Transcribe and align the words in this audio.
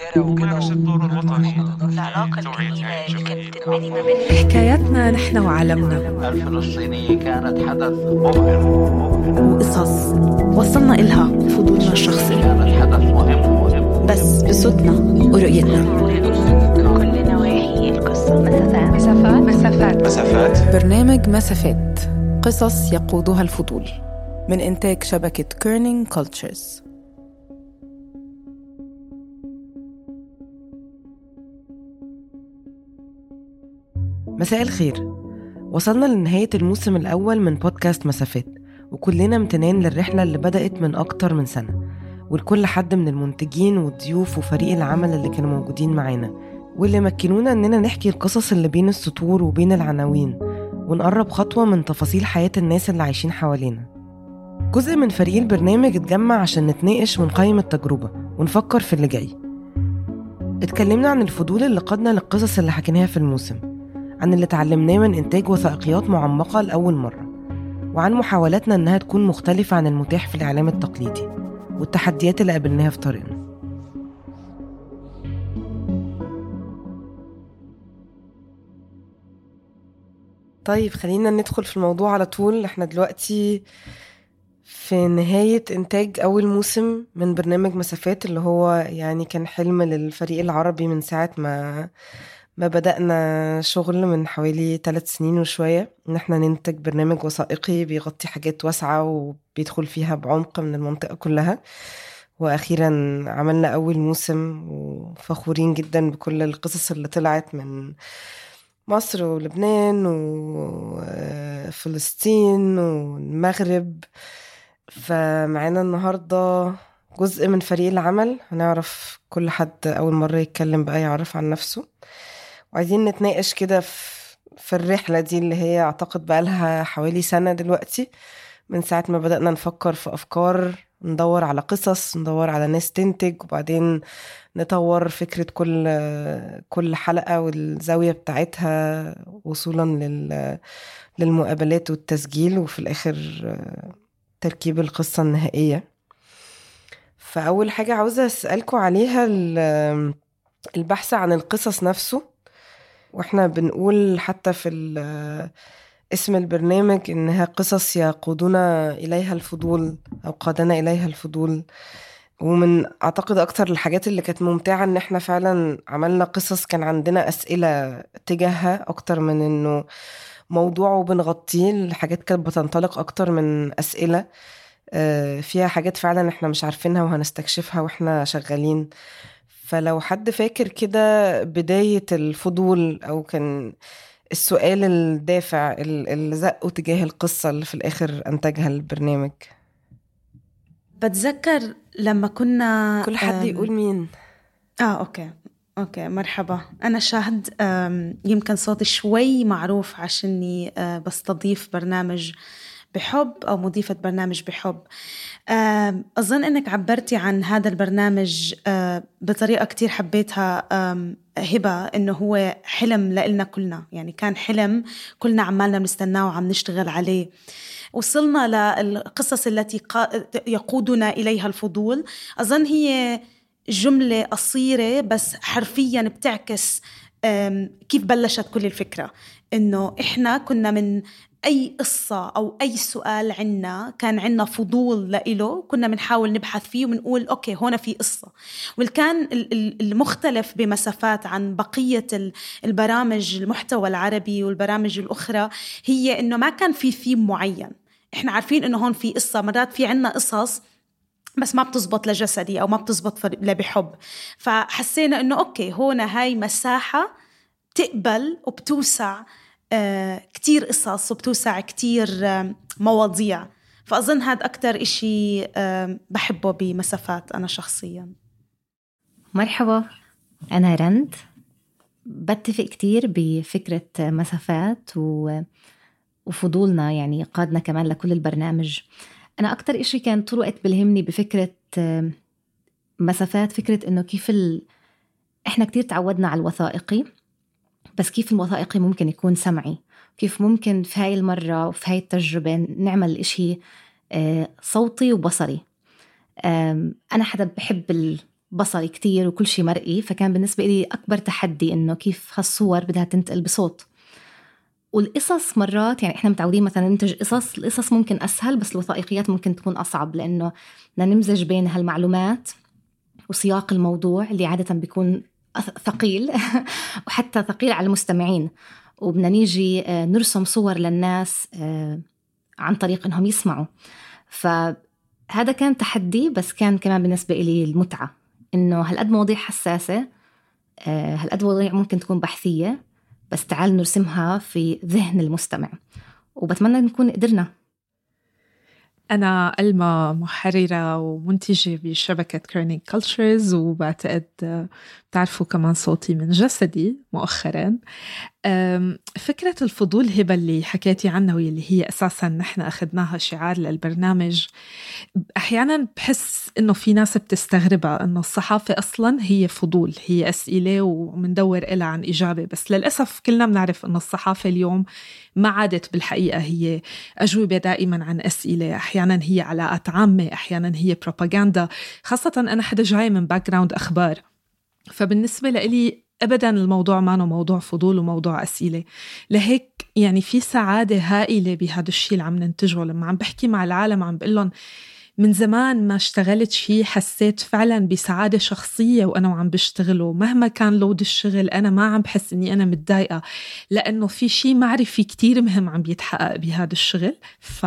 الشارع 0.00 0.26
وكده 0.26 0.58
الدور 0.58 1.04
الوطني. 1.04 1.54
العلاقة 1.82 2.38
الجميلة 2.38 3.06
اللي 3.08 3.22
كانت 3.22 3.56
بترميني 3.56 3.90
ما 3.90 4.02
بين 4.02 4.16
حكاياتنا 4.38 5.10
نحن 5.10 5.38
وعالمنا. 5.38 6.28
الفلسطينية 6.28 7.18
كانت 7.18 7.68
حدث 7.68 7.92
مبهر. 7.92 8.66
وقصص 9.42 10.14
وصلنا 10.54 10.94
إلها 10.94 11.24
بفضولنا 11.24 11.92
الشخصي. 11.92 12.34
كانت 12.34 12.82
حدث 12.82 13.00
مهم. 13.00 13.40
مهم 13.40 14.06
بس 14.06 14.42
بصوتنا 14.42 14.92
ورؤيتنا. 15.32 15.84
كل 16.76 17.30
نواحي 17.30 17.88
القصة. 17.88 18.42
مسافات. 18.42 18.94
مسافات. 18.94 19.42
مسافات. 19.42 20.06
مسافات. 20.06 20.74
برنامج 20.74 21.28
مسافات. 21.28 22.00
قصص 22.42 22.92
يقودها 22.92 23.42
الفضول. 23.42 23.84
من 24.48 24.60
إنتاج 24.60 25.02
شبكة 25.02 25.44
Kerning 25.60 26.08
Cultures 26.08 26.82
مساء 34.40 34.62
الخير. 34.62 35.12
وصلنا 35.70 36.06
لنهاية 36.06 36.50
الموسم 36.54 36.96
الأول 36.96 37.40
من 37.40 37.54
بودكاست 37.54 38.06
مسافات 38.06 38.46
وكلنا 38.90 39.36
امتنان 39.36 39.80
للرحلة 39.80 40.22
اللي 40.22 40.38
بدأت 40.38 40.82
من 40.82 40.94
أكتر 40.94 41.34
من 41.34 41.46
سنة. 41.46 41.80
ولكل 42.30 42.66
حد 42.66 42.94
من 42.94 43.08
المنتجين 43.08 43.78
والضيوف 43.78 44.38
وفريق 44.38 44.72
العمل 44.72 45.14
اللي 45.14 45.28
كانوا 45.28 45.50
موجودين 45.50 45.90
معانا 45.90 46.34
واللي 46.76 47.00
مكنونا 47.00 47.52
إننا 47.52 47.78
نحكي 47.78 48.08
القصص 48.08 48.52
اللي 48.52 48.68
بين 48.68 48.88
السطور 48.88 49.42
وبين 49.42 49.72
العناوين 49.72 50.38
ونقرب 50.88 51.30
خطوة 51.30 51.64
من 51.64 51.84
تفاصيل 51.84 52.24
حياة 52.24 52.52
الناس 52.56 52.90
اللي 52.90 53.02
عايشين 53.02 53.32
حوالينا. 53.32 53.86
جزء 54.74 54.96
من 54.96 55.08
فريق 55.08 55.36
البرنامج 55.36 55.96
اتجمع 55.96 56.34
عشان 56.34 56.66
نتناقش 56.66 57.18
ونقيم 57.18 57.58
التجربة 57.58 58.10
ونفكر 58.38 58.80
في 58.80 58.92
اللي 58.92 59.06
جاي. 59.06 59.28
اتكلمنا 60.62 61.08
عن 61.08 61.22
الفضول 61.22 61.62
اللي 61.62 61.80
قادنا 61.80 62.10
للقصص 62.10 62.58
اللي 62.58 62.72
حكيناها 62.72 63.06
في 63.06 63.16
الموسم 63.16 63.69
عن 64.20 64.34
اللي 64.34 64.44
اتعلمناه 64.44 64.98
من 64.98 65.14
إنتاج 65.14 65.48
وثائقيات 65.48 66.10
معمقة 66.10 66.60
لأول 66.60 66.94
مرة 66.94 67.30
وعن 67.94 68.12
محاولاتنا 68.12 68.74
إنها 68.74 68.98
تكون 68.98 69.26
مختلفة 69.26 69.76
عن 69.76 69.86
المتاح 69.86 70.28
في 70.28 70.34
الإعلام 70.34 70.68
التقليدي 70.68 71.28
والتحديات 71.78 72.40
اللي 72.40 72.52
قابلناها 72.52 72.90
في 72.90 72.98
طريقنا. 72.98 73.40
طيب 80.64 80.90
خلينا 80.90 81.30
ندخل 81.30 81.64
في 81.64 81.76
الموضوع 81.76 82.12
على 82.12 82.26
طول. 82.26 82.64
إحنا 82.64 82.84
دلوقتي 82.84 83.62
في 84.64 85.08
نهاية 85.08 85.64
إنتاج 85.70 86.20
أول 86.20 86.46
موسم 86.46 87.04
من 87.14 87.34
برنامج 87.34 87.74
مسافات 87.74 88.24
اللي 88.24 88.40
هو 88.40 88.86
يعني 88.88 89.24
كان 89.24 89.46
حلم 89.46 89.82
للفريق 89.82 90.40
العربي 90.40 90.86
من 90.86 91.00
ساعة 91.00 91.30
ما 91.38 91.88
ما 92.56 92.66
بدأنا 92.68 93.60
شغل 93.60 94.06
من 94.06 94.26
حوالي 94.26 94.76
ثلاث 94.84 95.12
سنين 95.12 95.38
وشوية 95.38 95.92
إن 96.08 96.16
إحنا 96.16 96.38
ننتج 96.38 96.74
برنامج 96.74 97.24
وثائقي 97.24 97.84
بيغطي 97.84 98.28
حاجات 98.28 98.64
واسعة 98.64 99.02
وبيدخل 99.02 99.86
فيها 99.86 100.14
بعمق 100.14 100.60
من 100.60 100.74
المنطقة 100.74 101.14
كلها. 101.14 101.58
وأخيرا 102.38 102.86
عملنا 103.26 103.68
أول 103.68 103.98
موسم 103.98 104.68
وفخورين 104.70 105.74
جدا 105.74 106.10
بكل 106.10 106.42
القصص 106.42 106.90
اللي 106.90 107.08
طلعت 107.08 107.54
من 107.54 107.94
مصر 108.88 109.24
ولبنان 109.24 110.06
وفلسطين 111.66 112.78
والمغرب. 112.78 114.04
فمعانا 114.90 115.80
النهاردة 115.82 116.72
جزء 117.20 117.48
من 117.48 117.60
فريق 117.60 117.88
العمل 117.88 118.40
هنعرف 118.48 119.20
كل 119.28 119.50
حد 119.50 119.86
أول 119.86 120.12
مرة 120.12 120.36
يتكلم 120.38 120.84
بقى 120.84 121.00
يعرف 121.00 121.36
عن 121.36 121.50
نفسه. 121.50 121.86
وعايزين 122.72 123.04
نتناقش 123.04 123.54
كده 123.54 123.80
في 123.80 124.20
في 124.58 124.76
الرحلة 124.76 125.20
دي 125.20 125.38
اللي 125.38 125.54
هي 125.54 125.80
أعتقد 125.80 126.26
بقى 126.26 126.42
لها 126.42 126.82
حوالي 126.82 127.22
سنة 127.22 127.52
دلوقتي 127.52 128.08
من 128.68 128.82
ساعة 128.82 129.04
ما 129.08 129.18
بدأنا 129.18 129.50
نفكر 129.50 129.92
في 129.92 130.14
أفكار 130.14 130.74
ندور 131.02 131.44
على 131.44 131.60
قصص 131.60 132.16
ندور 132.16 132.50
على 132.50 132.66
ناس 132.66 132.92
تنتج 132.92 133.42
وبعدين 133.42 134.00
نطور 134.56 135.08
فكرة 135.08 135.46
كل 135.54 135.88
كل 136.68 136.96
حلقة 136.96 137.40
والزاوية 137.40 138.12
بتاعتها 138.12 139.14
وصولا 139.44 139.82
لل 140.04 140.58
للمقابلات 141.18 141.90
والتسجيل 141.90 142.58
وفي 142.58 142.78
الآخر 142.78 143.16
تركيب 144.40 144.80
القصة 144.80 145.22
النهائية. 145.22 145.84
فأول 147.18 147.70
حاجة 147.70 147.94
عاوزة 147.94 148.26
أسألكوا 148.26 148.78
عليها 148.78 149.24
ال- 149.24 150.14
البحث 150.76 151.14
عن 151.14 151.32
القصص 151.32 151.82
نفسه. 151.82 152.22
وإحنا 153.12 153.46
بنقول 153.46 154.20
حتى 154.20 154.52
في 154.52 154.70
اسم 156.12 156.36
البرنامج 156.36 157.10
إنها 157.10 157.44
قصص 157.44 157.96
يقودنا 157.96 158.90
إليها 158.92 159.32
الفضول 159.32 159.96
أو 160.26 160.30
قادنا 160.30 160.78
إليها 160.78 161.06
الفضول. 161.06 161.64
ومن 162.40 162.86
أعتقد 163.02 163.38
أكتر 163.38 163.68
الحاجات 163.70 164.08
اللي 164.08 164.22
كانت 164.22 164.42
ممتعة 164.42 164.84
إن 164.84 164.96
إحنا 164.96 165.18
فعلا 165.18 165.78
عملنا 165.88 166.24
قصص 166.24 166.66
كان 166.66 166.82
عندنا 166.82 167.28
أسئلة 167.28 168.02
تجاهها 168.26 168.84
أكتر 168.88 169.20
من 169.20 169.42
إنه 169.42 169.84
موضوع 170.50 170.90
وبنغطيه. 170.90 171.70
الحاجات 171.70 172.22
كانت 172.22 172.46
بتنطلق 172.46 172.98
أكتر 172.98 173.30
من 173.30 173.78
أسئلة. 173.78 174.24
آه، 174.92 175.40
فيها 175.40 175.68
حاجات 175.68 175.96
فعلا 175.96 176.28
إحنا 176.28 176.48
مش 176.48 176.64
عارفينها 176.64 177.02
وهنستكشفها 177.02 177.80
وإحنا 177.80 178.24
شغالين. 178.24 178.90
فلو 179.70 180.00
حد 180.00 180.30
فاكر 180.30 180.68
كده 180.68 181.42
بداية 181.44 182.04
الفضول 182.12 183.00
أو 183.02 183.22
كان 183.22 183.72
السؤال 184.32 184.84
الدافع 184.84 185.72
ال- 185.72 186.08
اللي 186.08 186.36
زقه 186.36 186.68
تجاه 186.70 187.04
القصة 187.04 187.50
اللي 187.50 187.64
في 187.64 187.74
الآخر 187.74 188.22
أنتجها 188.26 188.68
البرنامج 188.68 189.30
بتذكر 191.02 191.74
لما 191.98 192.28
كنا 192.28 193.02
كل 193.06 193.16
حد 193.16 193.44
يقول 193.44 193.72
مين. 193.72 194.08
آه 194.80 194.84
okay 194.84 195.30
okay 195.78 196.08
مرحبا. 196.08 196.60
أنا 196.84 196.98
شاهد 196.98 197.48
أم، 197.60 198.18
يمكن 198.24 198.56
صوتي 198.56 198.84
شوي 198.84 199.44
معروف 199.44 200.00
عشاني 200.00 200.72
آه، 200.78 200.98
بستضيف 200.98 201.68
برنامج 201.72 202.32
بحب 202.94 203.32
أو 203.48 203.56
مضيفة 203.56 203.94
برنامج 203.94 204.42
بحب. 204.46 204.80
أم، 205.48 206.04
أظن 206.18 206.44
إنك 206.44 206.68
عبرتي 206.68 207.16
عن 207.16 207.44
هذا 207.44 207.68
البرنامج 207.68 208.54
بطريقة 209.20 209.64
كتير 209.64 209.88
حبيتها 209.88 210.66
أم، 210.72 211.16
هبة 211.38 211.84
إنه 211.84 212.12
هو 212.12 212.56
حلم 212.64 213.12
لإلنا 213.12 213.44
كلنا. 213.44 213.84
يعني 213.92 214.12
كان 214.12 214.36
حلم 214.36 214.84
كلنا 215.18 215.42
عمالنا 215.42 215.78
بنستناه 215.78 216.26
وعم 216.26 216.48
نشتغل 216.48 216.88
عليه. 216.88 217.30
وصلنا 217.92 218.82
للقصص 218.82 219.46
التي 219.46 219.80
يقودنا 220.46 221.10
إليها 221.10 221.46
الفضول. 221.46 222.04
أظن 222.38 222.66
هي 222.66 223.20
جملة 223.68 224.22
قصيرة 224.22 225.00
بس 225.00 225.36
حرفيا 225.40 226.02
بتعكس 226.02 226.82
كيف 227.88 228.04
بلشت 228.04 228.46
كل 228.54 228.66
الفكرة. 228.66 229.12
إنه 229.52 229.94
إحنا 230.00 230.38
كنا 230.38 230.70
من 230.70 231.02
أي 231.44 231.76
قصة 231.80 232.28
أو 232.28 232.58
أي 232.62 232.76
سؤال 232.76 233.32
عنا 233.32 233.94
كان 233.98 234.18
عنا 234.18 234.44
فضول 234.44 235.10
لإله 235.10 235.64
كنا 235.68 235.88
بنحاول 235.88 236.32
نبحث 236.32 236.68
فيه 236.68 236.86
وبنقول 236.86 237.26
okay 237.26 237.54
هون 237.54 237.76
في 237.76 237.92
قصة. 237.94 238.28
والكان 238.78 239.28
المختلف 239.80 240.52
بمسافات 240.56 241.26
عن 241.26 241.56
بقية 241.56 242.06
البرامج 242.64 243.36
المحتوى 243.36 243.88
العربي 243.88 244.44
والبرامج 244.44 244.98
الأخرى 244.98 245.48
هي 245.84 246.20
إنه 246.20 246.36
ما 246.36 246.50
كان 246.50 246.72
في 246.72 246.92
ثيم 246.92 247.26
معين. 247.26 247.70
إحنا 248.14 248.32
عارفين 248.32 248.64
إنه 248.64 248.78
هون 248.78 248.92
في 248.92 249.12
قصة 249.12 249.40
مرات 249.40 249.72
في 249.72 249.86
عنا 249.86 250.08
قصص 250.08 250.62
بس 251.38 251.54
ما 251.54 251.62
بتزبط 251.62 252.06
لجسدي 252.06 252.60
أو 252.60 252.66
ما 252.66 252.76
بتزبط 252.76 253.26
لبحب. 253.26 253.94
فحسينا 254.38 255.20
إنه 255.20 255.38
okay 255.38 255.72
هون 255.72 256.00
هاي 256.00 256.34
مساحة 256.34 257.16
بتقبل 257.70 258.38
وبتوسع 258.46 259.22
كتير 260.34 260.64
قصص 260.64 261.12
وبتوسع 261.12 261.60
كتير 261.60 262.08
آه، 262.22 262.54
مواضيع. 262.80 263.46
فأظن 263.84 264.22
هذا 264.22 264.44
أكتر 264.44 264.82
إشي 264.82 265.44
آه، 265.44 265.98
بحبه 266.10 266.50
بمسافات 266.50 267.32
أنا 267.32 267.46
شخصيا. 267.46 268.12
مرحبا. 269.34 269.84
أنا 270.52 270.74
رند. 270.74 271.14
بتفق 272.06 272.64
كتير 272.64 273.02
بفكرة 273.06 273.88
مسافات 273.98 274.90
و... 274.96 275.40
وفضولنا 276.26 276.92
يعني 276.92 277.22
قادنا 277.22 277.58
كمان 277.58 277.86
لكل 277.86 278.12
البرنامج. 278.12 278.80
أنا 279.40 279.52
أكتر 279.52 279.80
إشي 279.80 279.98
كان 279.98 280.22
طول 280.22 280.42
الوقت 280.42 280.64
بلهمني 280.64 281.02
بفكرة 281.02 281.50
مسافات 282.98 283.52
فكرة 283.52 283.88
إنه 283.88 284.02
كيف 284.02 284.30
ال... 284.30 284.62
إحنا 285.46 285.64
كتير 285.64 285.82
تعودنا 285.82 286.28
على 286.28 286.40
الوثائقي. 286.40 287.04
بس 287.98 288.10
كيف 288.10 288.32
الوثائقي 288.32 288.80
ممكن 288.80 289.08
يكون 289.08 289.34
سمعي؟ 289.34 289.78
كيف 290.18 290.40
ممكن 290.40 290.82
في 290.82 291.00
هاي 291.00 291.14
المرة 291.14 291.68
وفي 291.68 291.90
هاي 291.90 291.98
التجربة 291.98 292.56
نعمل 292.56 293.16
إشي 293.16 293.58
آه، 294.12 294.50
صوتي 294.62 295.12
وبصري؟ 295.12 295.60
أنا 297.12 297.24
حدا 297.24 297.44
بحب 297.56 298.18
البصري 298.52 298.88
كتير 298.88 299.28
وكل 299.28 299.46
شيء 299.46 299.64
مرئي 299.64 300.02
فكان 300.02 300.32
بالنسبة 300.32 300.66
لي 300.66 300.84
أكبر 300.84 301.18
تحدي 301.18 301.72
إنه 301.72 301.94
كيف 301.94 302.32
هالصور 302.34 302.84
بدها 302.84 303.04
تنتقل 303.04 303.40
بصوت. 303.40 303.86
والقصص 304.92 305.58
مرات 305.58 306.02
يعني 306.02 306.14
إحنا 306.14 306.30
متعودين 306.30 306.62
مثلا 306.62 306.88
ننتج 306.88 307.14
قصص 307.14 307.58
القصص 307.58 307.92
ممكن 307.92 308.22
أسهل 308.22 308.56
بس 308.56 308.72
الوثائقيات 308.72 309.30
ممكن 309.30 309.56
تكون 309.56 309.76
أصعب 309.76 310.16
لأنه 310.16 310.52
بدنا 310.96 311.14
نمزج 311.14 311.42
بين 311.42 311.66
هالمعلومات 311.66 312.48
وسياق 313.28 313.72
الموضوع 313.72 314.30
اللي 314.30 314.46
عادة 314.46 314.74
بيكون 314.74 315.22
ثقيل. 315.58 316.30
وحتى 317.06 317.42
ثقيل 317.42 317.72
على 317.72 317.86
المستمعين. 317.86 318.50
وبدنا 318.98 319.28
نيجي 319.28 319.82
آه، 319.86 320.04
نرسم 320.04 320.44
صور 320.44 320.78
للناس 320.78 321.48
آه، 321.54 322.00
عن 322.58 322.74
طريق 322.74 323.06
إنهم 323.06 323.26
يسمعوا. 323.26 323.66
فهذا 324.28 325.52
كان 325.58 325.76
تحدي 325.76 326.30
بس 326.30 326.52
كان 326.52 326.78
كمان 326.78 327.02
بالنسبة 327.02 327.34
لي 327.34 327.64
المتعة. 327.64 328.14
إنه 328.54 328.80
هالقد 328.80 329.10
مواضيع 329.10 329.36
حساسة 329.36 330.08
آه، 330.78 331.16
هالقد 331.16 331.44
مواضيع 331.44 331.72
ممكن 331.72 332.00
تكون 332.00 332.20
بحثية 332.20 332.82
بس 333.32 333.46
تعال 333.46 333.76
نرسمها 333.76 334.38
في 334.38 334.80
ذهن 334.84 335.20
المستمع. 335.20 335.70
وبتمنى 336.34 336.80
نكون 336.80 337.10
قدرنا. 337.10 337.60
أنا 339.10 339.52
ألما 339.60 340.12
محررة 340.12 340.98
ومنتجة 340.98 341.80
بشبكة 341.84 342.38
Kerning 342.38 342.80
Cultures 342.90 343.54
وبعتقد 343.54 344.68
بتعرفوا 345.10 345.46
كمان 345.46 345.74
صوتي 345.74 346.14
من 346.14 346.30
جسدي 346.30 346.96
مؤخرا. 347.12 347.78
فكرة 349.18 349.54
الفضول 349.62 350.08
هبة 350.08 350.34
اللي 350.34 350.64
حكيتي 350.64 351.08
عنها 351.08 351.34
واللي 351.34 351.64
هي 351.68 351.88
أساسا 351.88 352.28
نحن 352.28 352.60
أخذناها 352.60 353.18
شعار 353.18 353.58
للبرنامج. 353.58 354.46
أحيانا 355.36 355.88
بحس 355.96 356.50
إنه 356.58 356.72
في 356.72 356.92
ناس 356.92 357.18
بتستغربها 357.18 358.04
إنه 358.04 358.20
الصحافة 358.20 358.74
أصلا 358.78 359.18
هي 359.20 359.48
فضول 359.48 359.94
هي 360.06 360.28
أسئلة 360.28 360.80
ومندور 360.80 361.58
إلها 361.58 361.86
عن 361.86 362.04
إجابة. 362.04 362.46
بس 362.52 362.70
للأسف 362.70 363.20
كلنا 363.26 363.46
بنعرف 363.46 363.86
إنه 363.86 363.96
الصحافة 363.96 364.50
اليوم 364.50 364.84
ما 365.36 365.48
عادت 365.48 365.92
بالحقيقة 365.92 366.38
هي 366.38 366.82
أجوبة 367.18 367.56
دائما 367.56 368.04
عن 368.04 368.20
أسئلة. 368.20 368.76
أحيانا 368.76 369.20
هي 369.22 369.40
علاقات 369.40 369.88
عامة 369.88 370.30
أحيانا 370.32 370.72
هي 370.74 370.96
بروباغندا. 371.02 371.68
خاصة 372.02 372.32
أنا 372.36 372.62
حدا 372.62 372.82
جاي 372.82 373.10
من 373.10 373.26
background 373.26 373.72
أخبار. 373.72 374.29
فبالنسبة 374.92 375.50
لإلي 375.50 376.04
ابدا 376.22 376.50
الموضوع 376.50 377.00
ما 377.00 377.16
موضوع 377.16 377.58
فضول 377.58 377.98
وموضوع 377.98 378.42
أسئلة. 378.42 378.84
لهيك 379.30 379.86
يعني 379.96 380.20
في 380.20 380.40
سعادة 380.40 380.98
هائلة 380.98 381.54
بهذا 381.54 381.88
الشيء 381.88 382.12
اللي 382.12 382.24
عم 382.24 382.36
ننتجه. 382.38 382.84
لما 382.84 383.06
عم 383.06 383.16
بحكي 383.16 383.48
مع 383.48 383.64
العالم 383.64 384.02
عم 384.02 384.16
بقول 384.18 384.34
لهم 384.34 384.50
من 385.18 385.32
زمان 385.32 385.88
ما 385.88 385.96
اشتغلت 385.96 386.50
شيء 386.50 386.84
حسيت 386.84 387.40
فعلا 387.40 387.78
بسعادة 387.88 388.38
شخصية 388.38 389.06
وأنا 389.06 389.28
وعم 389.28 389.50
بشتغله. 389.50 390.12
مهما 390.12 390.48
كان 390.48 390.78
load 390.78 391.00
الشغل 391.00 391.48
أنا 391.48 391.70
ما 391.70 391.84
عم 391.86 392.00
بحس 392.00 392.32
أني 392.32 392.52
أنا 392.52 392.64
متضايقة 392.64 393.22
لأنه 393.70 394.06
في 394.06 394.28
شيء 394.28 394.54
معرفي 394.54 395.04
كتير 395.04 395.42
مهم 395.42 395.68
عم 395.68 395.82
بيتحقق 395.82 396.36
بهذا 396.36 396.72
الشغل. 396.72 397.16
ف 397.40 397.66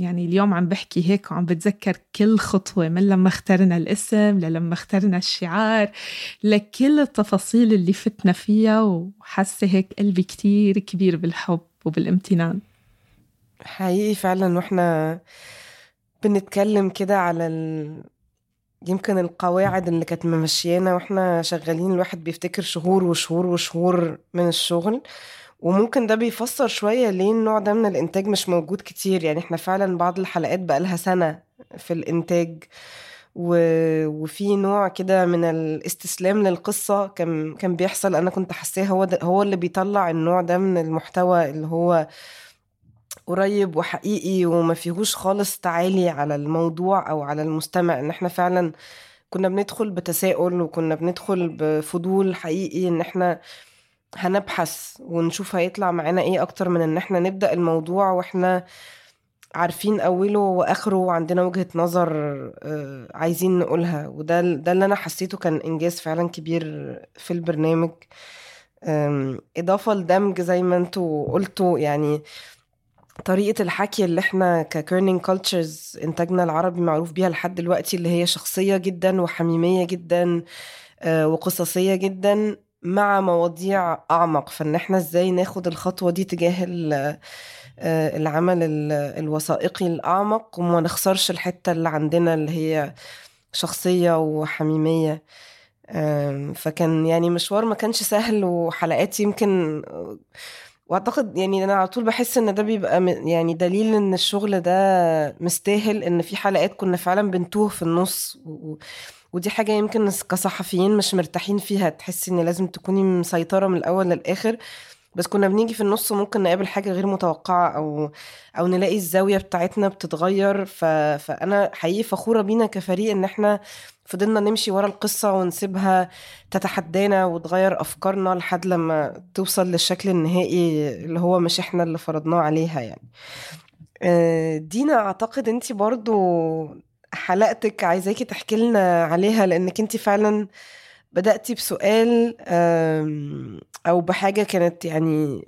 يعني 0.00 0.24
اليوم 0.24 0.54
عم 0.54 0.66
بحكي 0.68 1.10
هيك 1.10 1.30
وعم 1.30 1.44
بتذكر 1.44 1.96
كل 2.16 2.38
خطوة 2.38 2.88
من 2.88 3.08
لما 3.08 3.28
اخترنا 3.28 3.76
الاسم 3.76 4.38
للما 4.38 4.74
اخترنا 4.74 5.16
الشعار 5.16 5.90
لكل 6.42 7.00
التفاصيل 7.00 7.72
اللي 7.72 7.92
فتنا 7.92 8.32
فيها 8.32 8.82
وحاسة 8.82 9.66
هيك 9.66 9.94
قلبي 9.98 10.22
كتير 10.22 10.78
كبير 10.78 11.16
بالحب 11.16 11.60
وبالامتنان. 11.84 12.60
حقيقي 13.64 14.14
فعلا 14.14 14.56
وإحنا 14.56 15.18
بنتكلم 16.22 16.88
كده 16.88 17.18
على 17.18 17.46
ال... 17.46 18.02
يمكن 18.88 19.18
القواعد 19.18 19.88
اللي 19.88 20.04
كانت 20.04 20.26
ممشيانا 20.26 20.94
وإحنا 20.94 21.42
شغالين 21.42 21.92
الواحد 21.92 22.24
بيفتكر 22.24 22.62
شهور 22.62 23.04
وشهور 23.04 23.46
وشهور 23.46 24.18
من 24.34 24.48
الشغل. 24.48 25.00
وممكن 25.62 26.06
ده 26.06 26.14
بيفسر 26.14 26.66
شوية 26.68 27.10
ليه 27.10 27.30
النوع 27.32 27.58
ده 27.58 27.72
من 27.74 27.86
الإنتاج 27.86 28.26
مش 28.26 28.48
موجود 28.48 28.80
كتير. 28.84 29.24
يعني 29.24 29.38
إحنا 29.38 29.56
فعلا 29.56 29.98
بعض 29.98 30.18
الحلقات 30.18 30.60
بقالها 30.60 30.96
سنة 30.96 31.42
في 31.78 31.92
الإنتاج 31.92 32.64
و... 33.34 33.56
وفي 34.06 34.56
نوع 34.56 34.88
كده 34.88 35.26
من 35.26 35.44
الاستسلام 35.44 36.42
للقصة 36.46 37.06
كان 37.08 37.54
كان 37.54 37.76
بيحصل. 37.76 38.14
أنا 38.14 38.30
كنت 38.30 38.52
حاساه 38.52 38.84
هو 38.84 39.04
ده 39.04 39.18
هو 39.22 39.42
اللي 39.42 39.56
بيطلع 39.56 40.10
النوع 40.10 40.40
ده 40.40 40.58
من 40.58 40.78
المحتوى 40.78 41.50
اللي 41.50 41.66
هو 41.66 42.06
قريب 43.26 43.76
وحقيقي 43.76 44.46
وما 44.46 44.74
فيهوش 44.74 45.16
خالص 45.16 45.58
تعالي 45.58 46.08
على 46.08 46.34
الموضوع 46.34 47.10
أو 47.10 47.22
على 47.22 47.42
المستمع. 47.42 48.00
إن 48.00 48.10
إحنا 48.10 48.28
فعلا 48.28 48.72
كنا 49.30 49.48
بندخل 49.48 49.90
بتساؤل 49.90 50.60
وكنا 50.60 50.94
بندخل 50.94 51.48
بفضول 51.58 52.34
حقيقي 52.34 52.88
إن 52.88 53.00
إحنا 53.00 53.40
هنبحث 54.16 54.96
ونشوف 55.00 55.54
هيطلع 55.56 55.90
معانا 55.90 56.22
إيه 56.22 56.42
أكتر 56.42 56.68
من 56.68 56.80
ان 56.80 56.96
إحنا 56.96 57.18
نبدأ 57.20 57.52
الموضوع 57.52 58.10
وإحنا 58.12 58.64
عارفين 59.54 60.00
اوله 60.00 60.38
واخره 60.38 60.96
وعندنا 60.96 61.42
وجهة 61.42 61.66
نظر 61.74 62.10
آه، 62.62 63.08
عايزين 63.14 63.58
نقولها. 63.58 64.08
وده 64.08 64.40
ده 64.40 64.72
اللي 64.72 64.84
أنا 64.84 64.94
حسيته 64.94 65.38
كان 65.38 65.56
انجاز 65.56 66.00
فعلا 66.00 66.28
كبير 66.28 66.62
في 67.16 67.30
البرنامج. 67.32 67.90
إضافة 69.56 69.94
لدمج 69.94 70.40
زي 70.40 70.62
ما 70.62 70.76
أنتوا 70.76 71.32
قلتوا 71.32 71.78
يعني 71.78 72.22
طريقة 73.24 73.62
الحكي 73.62 74.04
اللي 74.04 74.18
إحنا 74.20 74.62
ك 74.62 74.69
Kerning 74.69 75.20
Cultures 75.20 75.98
إنتاجنا 76.04 76.44
العربي 76.44 76.80
معروف 76.80 77.12
بيها 77.12 77.28
لحد 77.28 77.54
دلوقتي 77.54 77.96
اللي 77.96 78.08
هي 78.08 78.26
شخصية 78.26 78.76
جدا 78.76 79.20
وحميمية 79.22 79.86
جدا 79.86 80.42
آه، 81.00 81.28
وقصصية 81.28 81.94
جدا. 81.94 82.56
مع 82.82 83.20
مواضيع 83.20 83.98
أعمق 84.10 84.48
فإن 84.48 84.74
إحنا 84.74 84.96
إزاي 84.98 85.30
ناخد 85.30 85.66
الخطوة 85.66 86.10
دي 86.10 86.24
تجاه 86.24 86.64
آه، 87.78 88.16
العمل 88.16 88.58
الوثائقي 88.92 89.86
الأعمق 89.86 90.58
وما 90.58 90.80
نخسرش 90.80 91.30
الحتة 91.30 91.72
اللي 91.72 91.88
عندنا 91.88 92.34
اللي 92.34 92.50
هي 92.52 92.94
شخصية 93.52 94.18
وحميمية. 94.18 95.22
فكان 96.54 97.06
يعني 97.06 97.30
مشوار 97.30 97.64
ما 97.64 97.74
كانش 97.74 98.02
سهل 98.02 98.44
وحلقات 98.44 99.20
يمكن 99.20 99.82
وأعتقد 100.86 101.38
يعني 101.38 101.64
أنا 101.64 101.74
على 101.74 101.88
طول 101.88 102.04
بحس 102.04 102.38
إن 102.38 102.54
ده 102.54 102.62
بيبقى 102.62 103.04
يعني 103.06 103.54
دليل 103.54 103.94
إن 103.94 104.14
الشغل 104.14 104.60
ده 104.60 105.36
مستاهل 105.40 106.04
إن 106.04 106.22
في 106.22 106.36
حلقات 106.36 106.74
كنا 106.74 106.96
فعلا 106.96 107.30
بنتوه 107.30 107.68
في 107.68 107.82
النص 107.82 108.38
و 108.46 108.76
ودي 109.32 109.50
حاجة 109.50 109.72
يمكن 109.72 110.10
كصحفيين 110.10 110.96
مش 110.96 111.14
مرتاحين 111.14 111.58
فيها 111.58 111.88
تحسي 111.88 112.30
إن 112.30 112.40
لازم 112.40 112.66
تكوني 112.66 113.02
مسيطرة 113.02 113.66
من 113.66 113.76
الأول 113.76 114.06
للآخر. 114.06 114.56
بس 115.14 115.26
كنا 115.26 115.48
بنيجي 115.48 115.74
في 115.74 115.80
النص 115.80 116.12
ممكن 116.12 116.42
نقابل 116.42 116.66
حاجة 116.66 116.92
غير 116.92 117.06
متوقعة 117.06 117.68
أو 117.76 118.10
أو 118.58 118.66
نلاقي 118.66 118.96
الزاوية 118.96 119.38
بتاعتنا 119.38 119.88
بتتغير. 119.88 120.64
ف... 120.64 120.84
فأنا 121.18 121.70
حقيقي 121.74 122.02
فخورة 122.02 122.42
بينا 122.42 122.66
كفريق 122.66 123.10
إن 123.10 123.24
إحنا 123.24 123.60
فضلنا 124.04 124.40
نمشي 124.40 124.70
ورا 124.70 124.86
القصة 124.86 125.32
ونسيبها 125.32 126.08
تتحدانا 126.50 127.24
وتغير 127.26 127.80
أفكارنا 127.80 128.34
لحد 128.34 128.66
لما 128.66 129.22
توصل 129.34 129.66
للشكل 129.66 130.08
النهائي 130.08 130.88
اللي 131.04 131.20
هو 131.20 131.38
مش 131.40 131.60
إحنا 131.60 131.82
اللي 131.82 131.98
فرضناه 131.98 132.38
عليها 132.38 132.80
يعني. 132.80 133.08
آه، 134.02 134.58
دينا 134.58 134.94
أعتقد 134.94 135.48
أنت 135.48 135.72
برضو 135.72 136.14
حلقتك 137.14 137.84
عايزاكي 137.84 138.24
تحكي 138.24 138.56
لنا 138.56 139.04
عليها 139.04 139.46
لأنك 139.46 139.80
أنت 139.80 139.96
فعلا 139.96 140.48
بدأتي 141.12 141.54
بسؤال 141.54 142.36
أو 143.86 144.00
بحاجة 144.00 144.42
كانت 144.42 144.84
يعني 144.84 145.44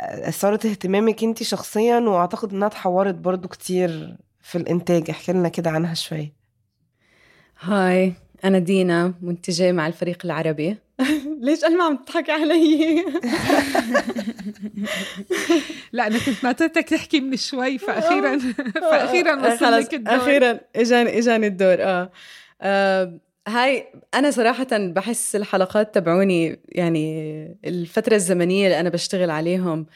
أثارت 0.00 0.66
اهتمامك 0.66 1.24
أنت 1.24 1.42
شخصيا 1.42 2.00
وأعتقد 2.00 2.52
إنها 2.52 2.68
اتحورت 2.68 3.14
برضو 3.14 3.48
كتير 3.48 4.16
في 4.40 4.58
الإنتاج. 4.58 5.10
احكي 5.10 5.32
لنا 5.32 5.48
كده 5.48 5.70
عنها 5.70 5.94
شوية. 5.94 6.32
هاي. 7.60 8.14
أنا 8.44 8.58
دينا 8.58 9.14
منتجة 9.22 9.72
مع 9.72 9.86
الفريق 9.86 10.18
العربي. 10.24 10.76
ليش 11.42 11.64
أنا 11.64 11.76
ما 11.76 11.84
عم 11.84 11.96
تضحك 11.96 12.30
علي؟ 12.30 13.04
لا 15.92 16.06
أنا 16.06 16.18
كنت 16.18 16.44
ناطرتك 16.44 16.88
تحكي 16.88 17.20
من 17.20 17.36
شوي 17.36 17.78
فأخيرا 17.78 18.38
فأخيرا 18.90 19.54
وصل 19.54 19.72
لك 19.72 19.94
الدور. 19.94 20.16
أخيرا 20.16 20.60
إجاني 20.76 21.18
إجاني 21.18 21.46
الدور 21.46 21.76
آه. 21.80 22.10
آه 22.62 23.18
هاي 23.48 23.86
أنا 24.14 24.30
صراحة 24.30 24.66
بحس 24.72 25.36
الحلقات 25.36 25.94
تبعوني 25.94 26.58
يعني 26.68 27.58
الفترة 27.64 28.14
الزمنية 28.14 28.66
اللي 28.66 28.80
أنا 28.80 28.88
بشتغل 28.88 29.30
عليهم 29.30 29.86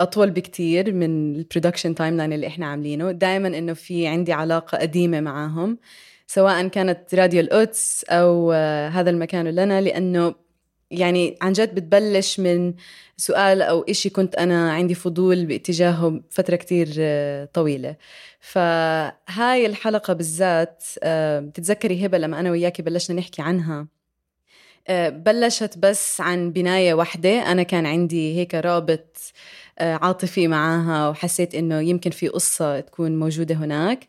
أطول 0.00 0.30
بكتير 0.30 0.92
من 0.92 1.34
ال 1.36 1.94
production 1.94 2.16
timeline 2.16 2.32
اللي 2.32 2.46
إحنا 2.46 2.66
عاملينه. 2.66 3.12
دائما 3.12 3.48
إنه 3.48 3.72
في 3.72 4.06
عندي 4.06 4.32
علاقة 4.32 4.78
قديمة 4.78 5.20
معاهم. 5.20 5.78
سواء 6.32 6.68
كانت 6.68 7.14
راديو 7.14 7.40
القدس 7.40 8.04
أو 8.08 8.52
آه، 8.52 8.88
هذا 8.88 9.10
المكان 9.10 9.48
لنا 9.48 9.80
لأنه 9.80 10.34
يعني 10.90 11.38
عن 11.42 11.52
جد 11.52 11.74
بتبلش 11.74 12.40
من 12.40 12.74
سؤال 13.16 13.62
أو 13.62 13.82
إشي 13.82 14.10
كنت 14.10 14.34
أنا 14.34 14.72
عندي 14.72 14.94
فضول 14.94 15.46
باتجاهه 15.46 16.20
فترة 16.30 16.56
كتير 16.56 16.88
آه، 16.98 17.44
طويلة. 17.44 17.96
فهاي 18.40 19.66
الحلقة 19.66 20.12
بالذات 20.12 20.84
آه، 21.02 21.40
بتتذكري 21.40 22.06
هبة 22.06 22.18
لما 22.18 22.40
أنا 22.40 22.50
وياكي 22.50 22.82
بلشنا 22.82 23.16
نحكي 23.16 23.42
عنها؟ 23.42 23.86
بلشت 25.10 25.78
بس 25.78 26.20
عن 26.20 26.52
بناية 26.52 26.94
واحدة. 26.94 27.52
أنا 27.52 27.62
كان 27.62 27.86
عندي 27.86 28.36
هيك 28.36 28.54
رابط 28.54 29.32
عاطفي 29.80 30.48
معاها 30.48 31.08
وحسيت 31.08 31.54
إنه 31.54 31.80
يمكن 31.80 32.10
في 32.10 32.28
قصة 32.28 32.80
تكون 32.80 33.18
موجودة 33.18 33.54
هناك. 33.54 34.06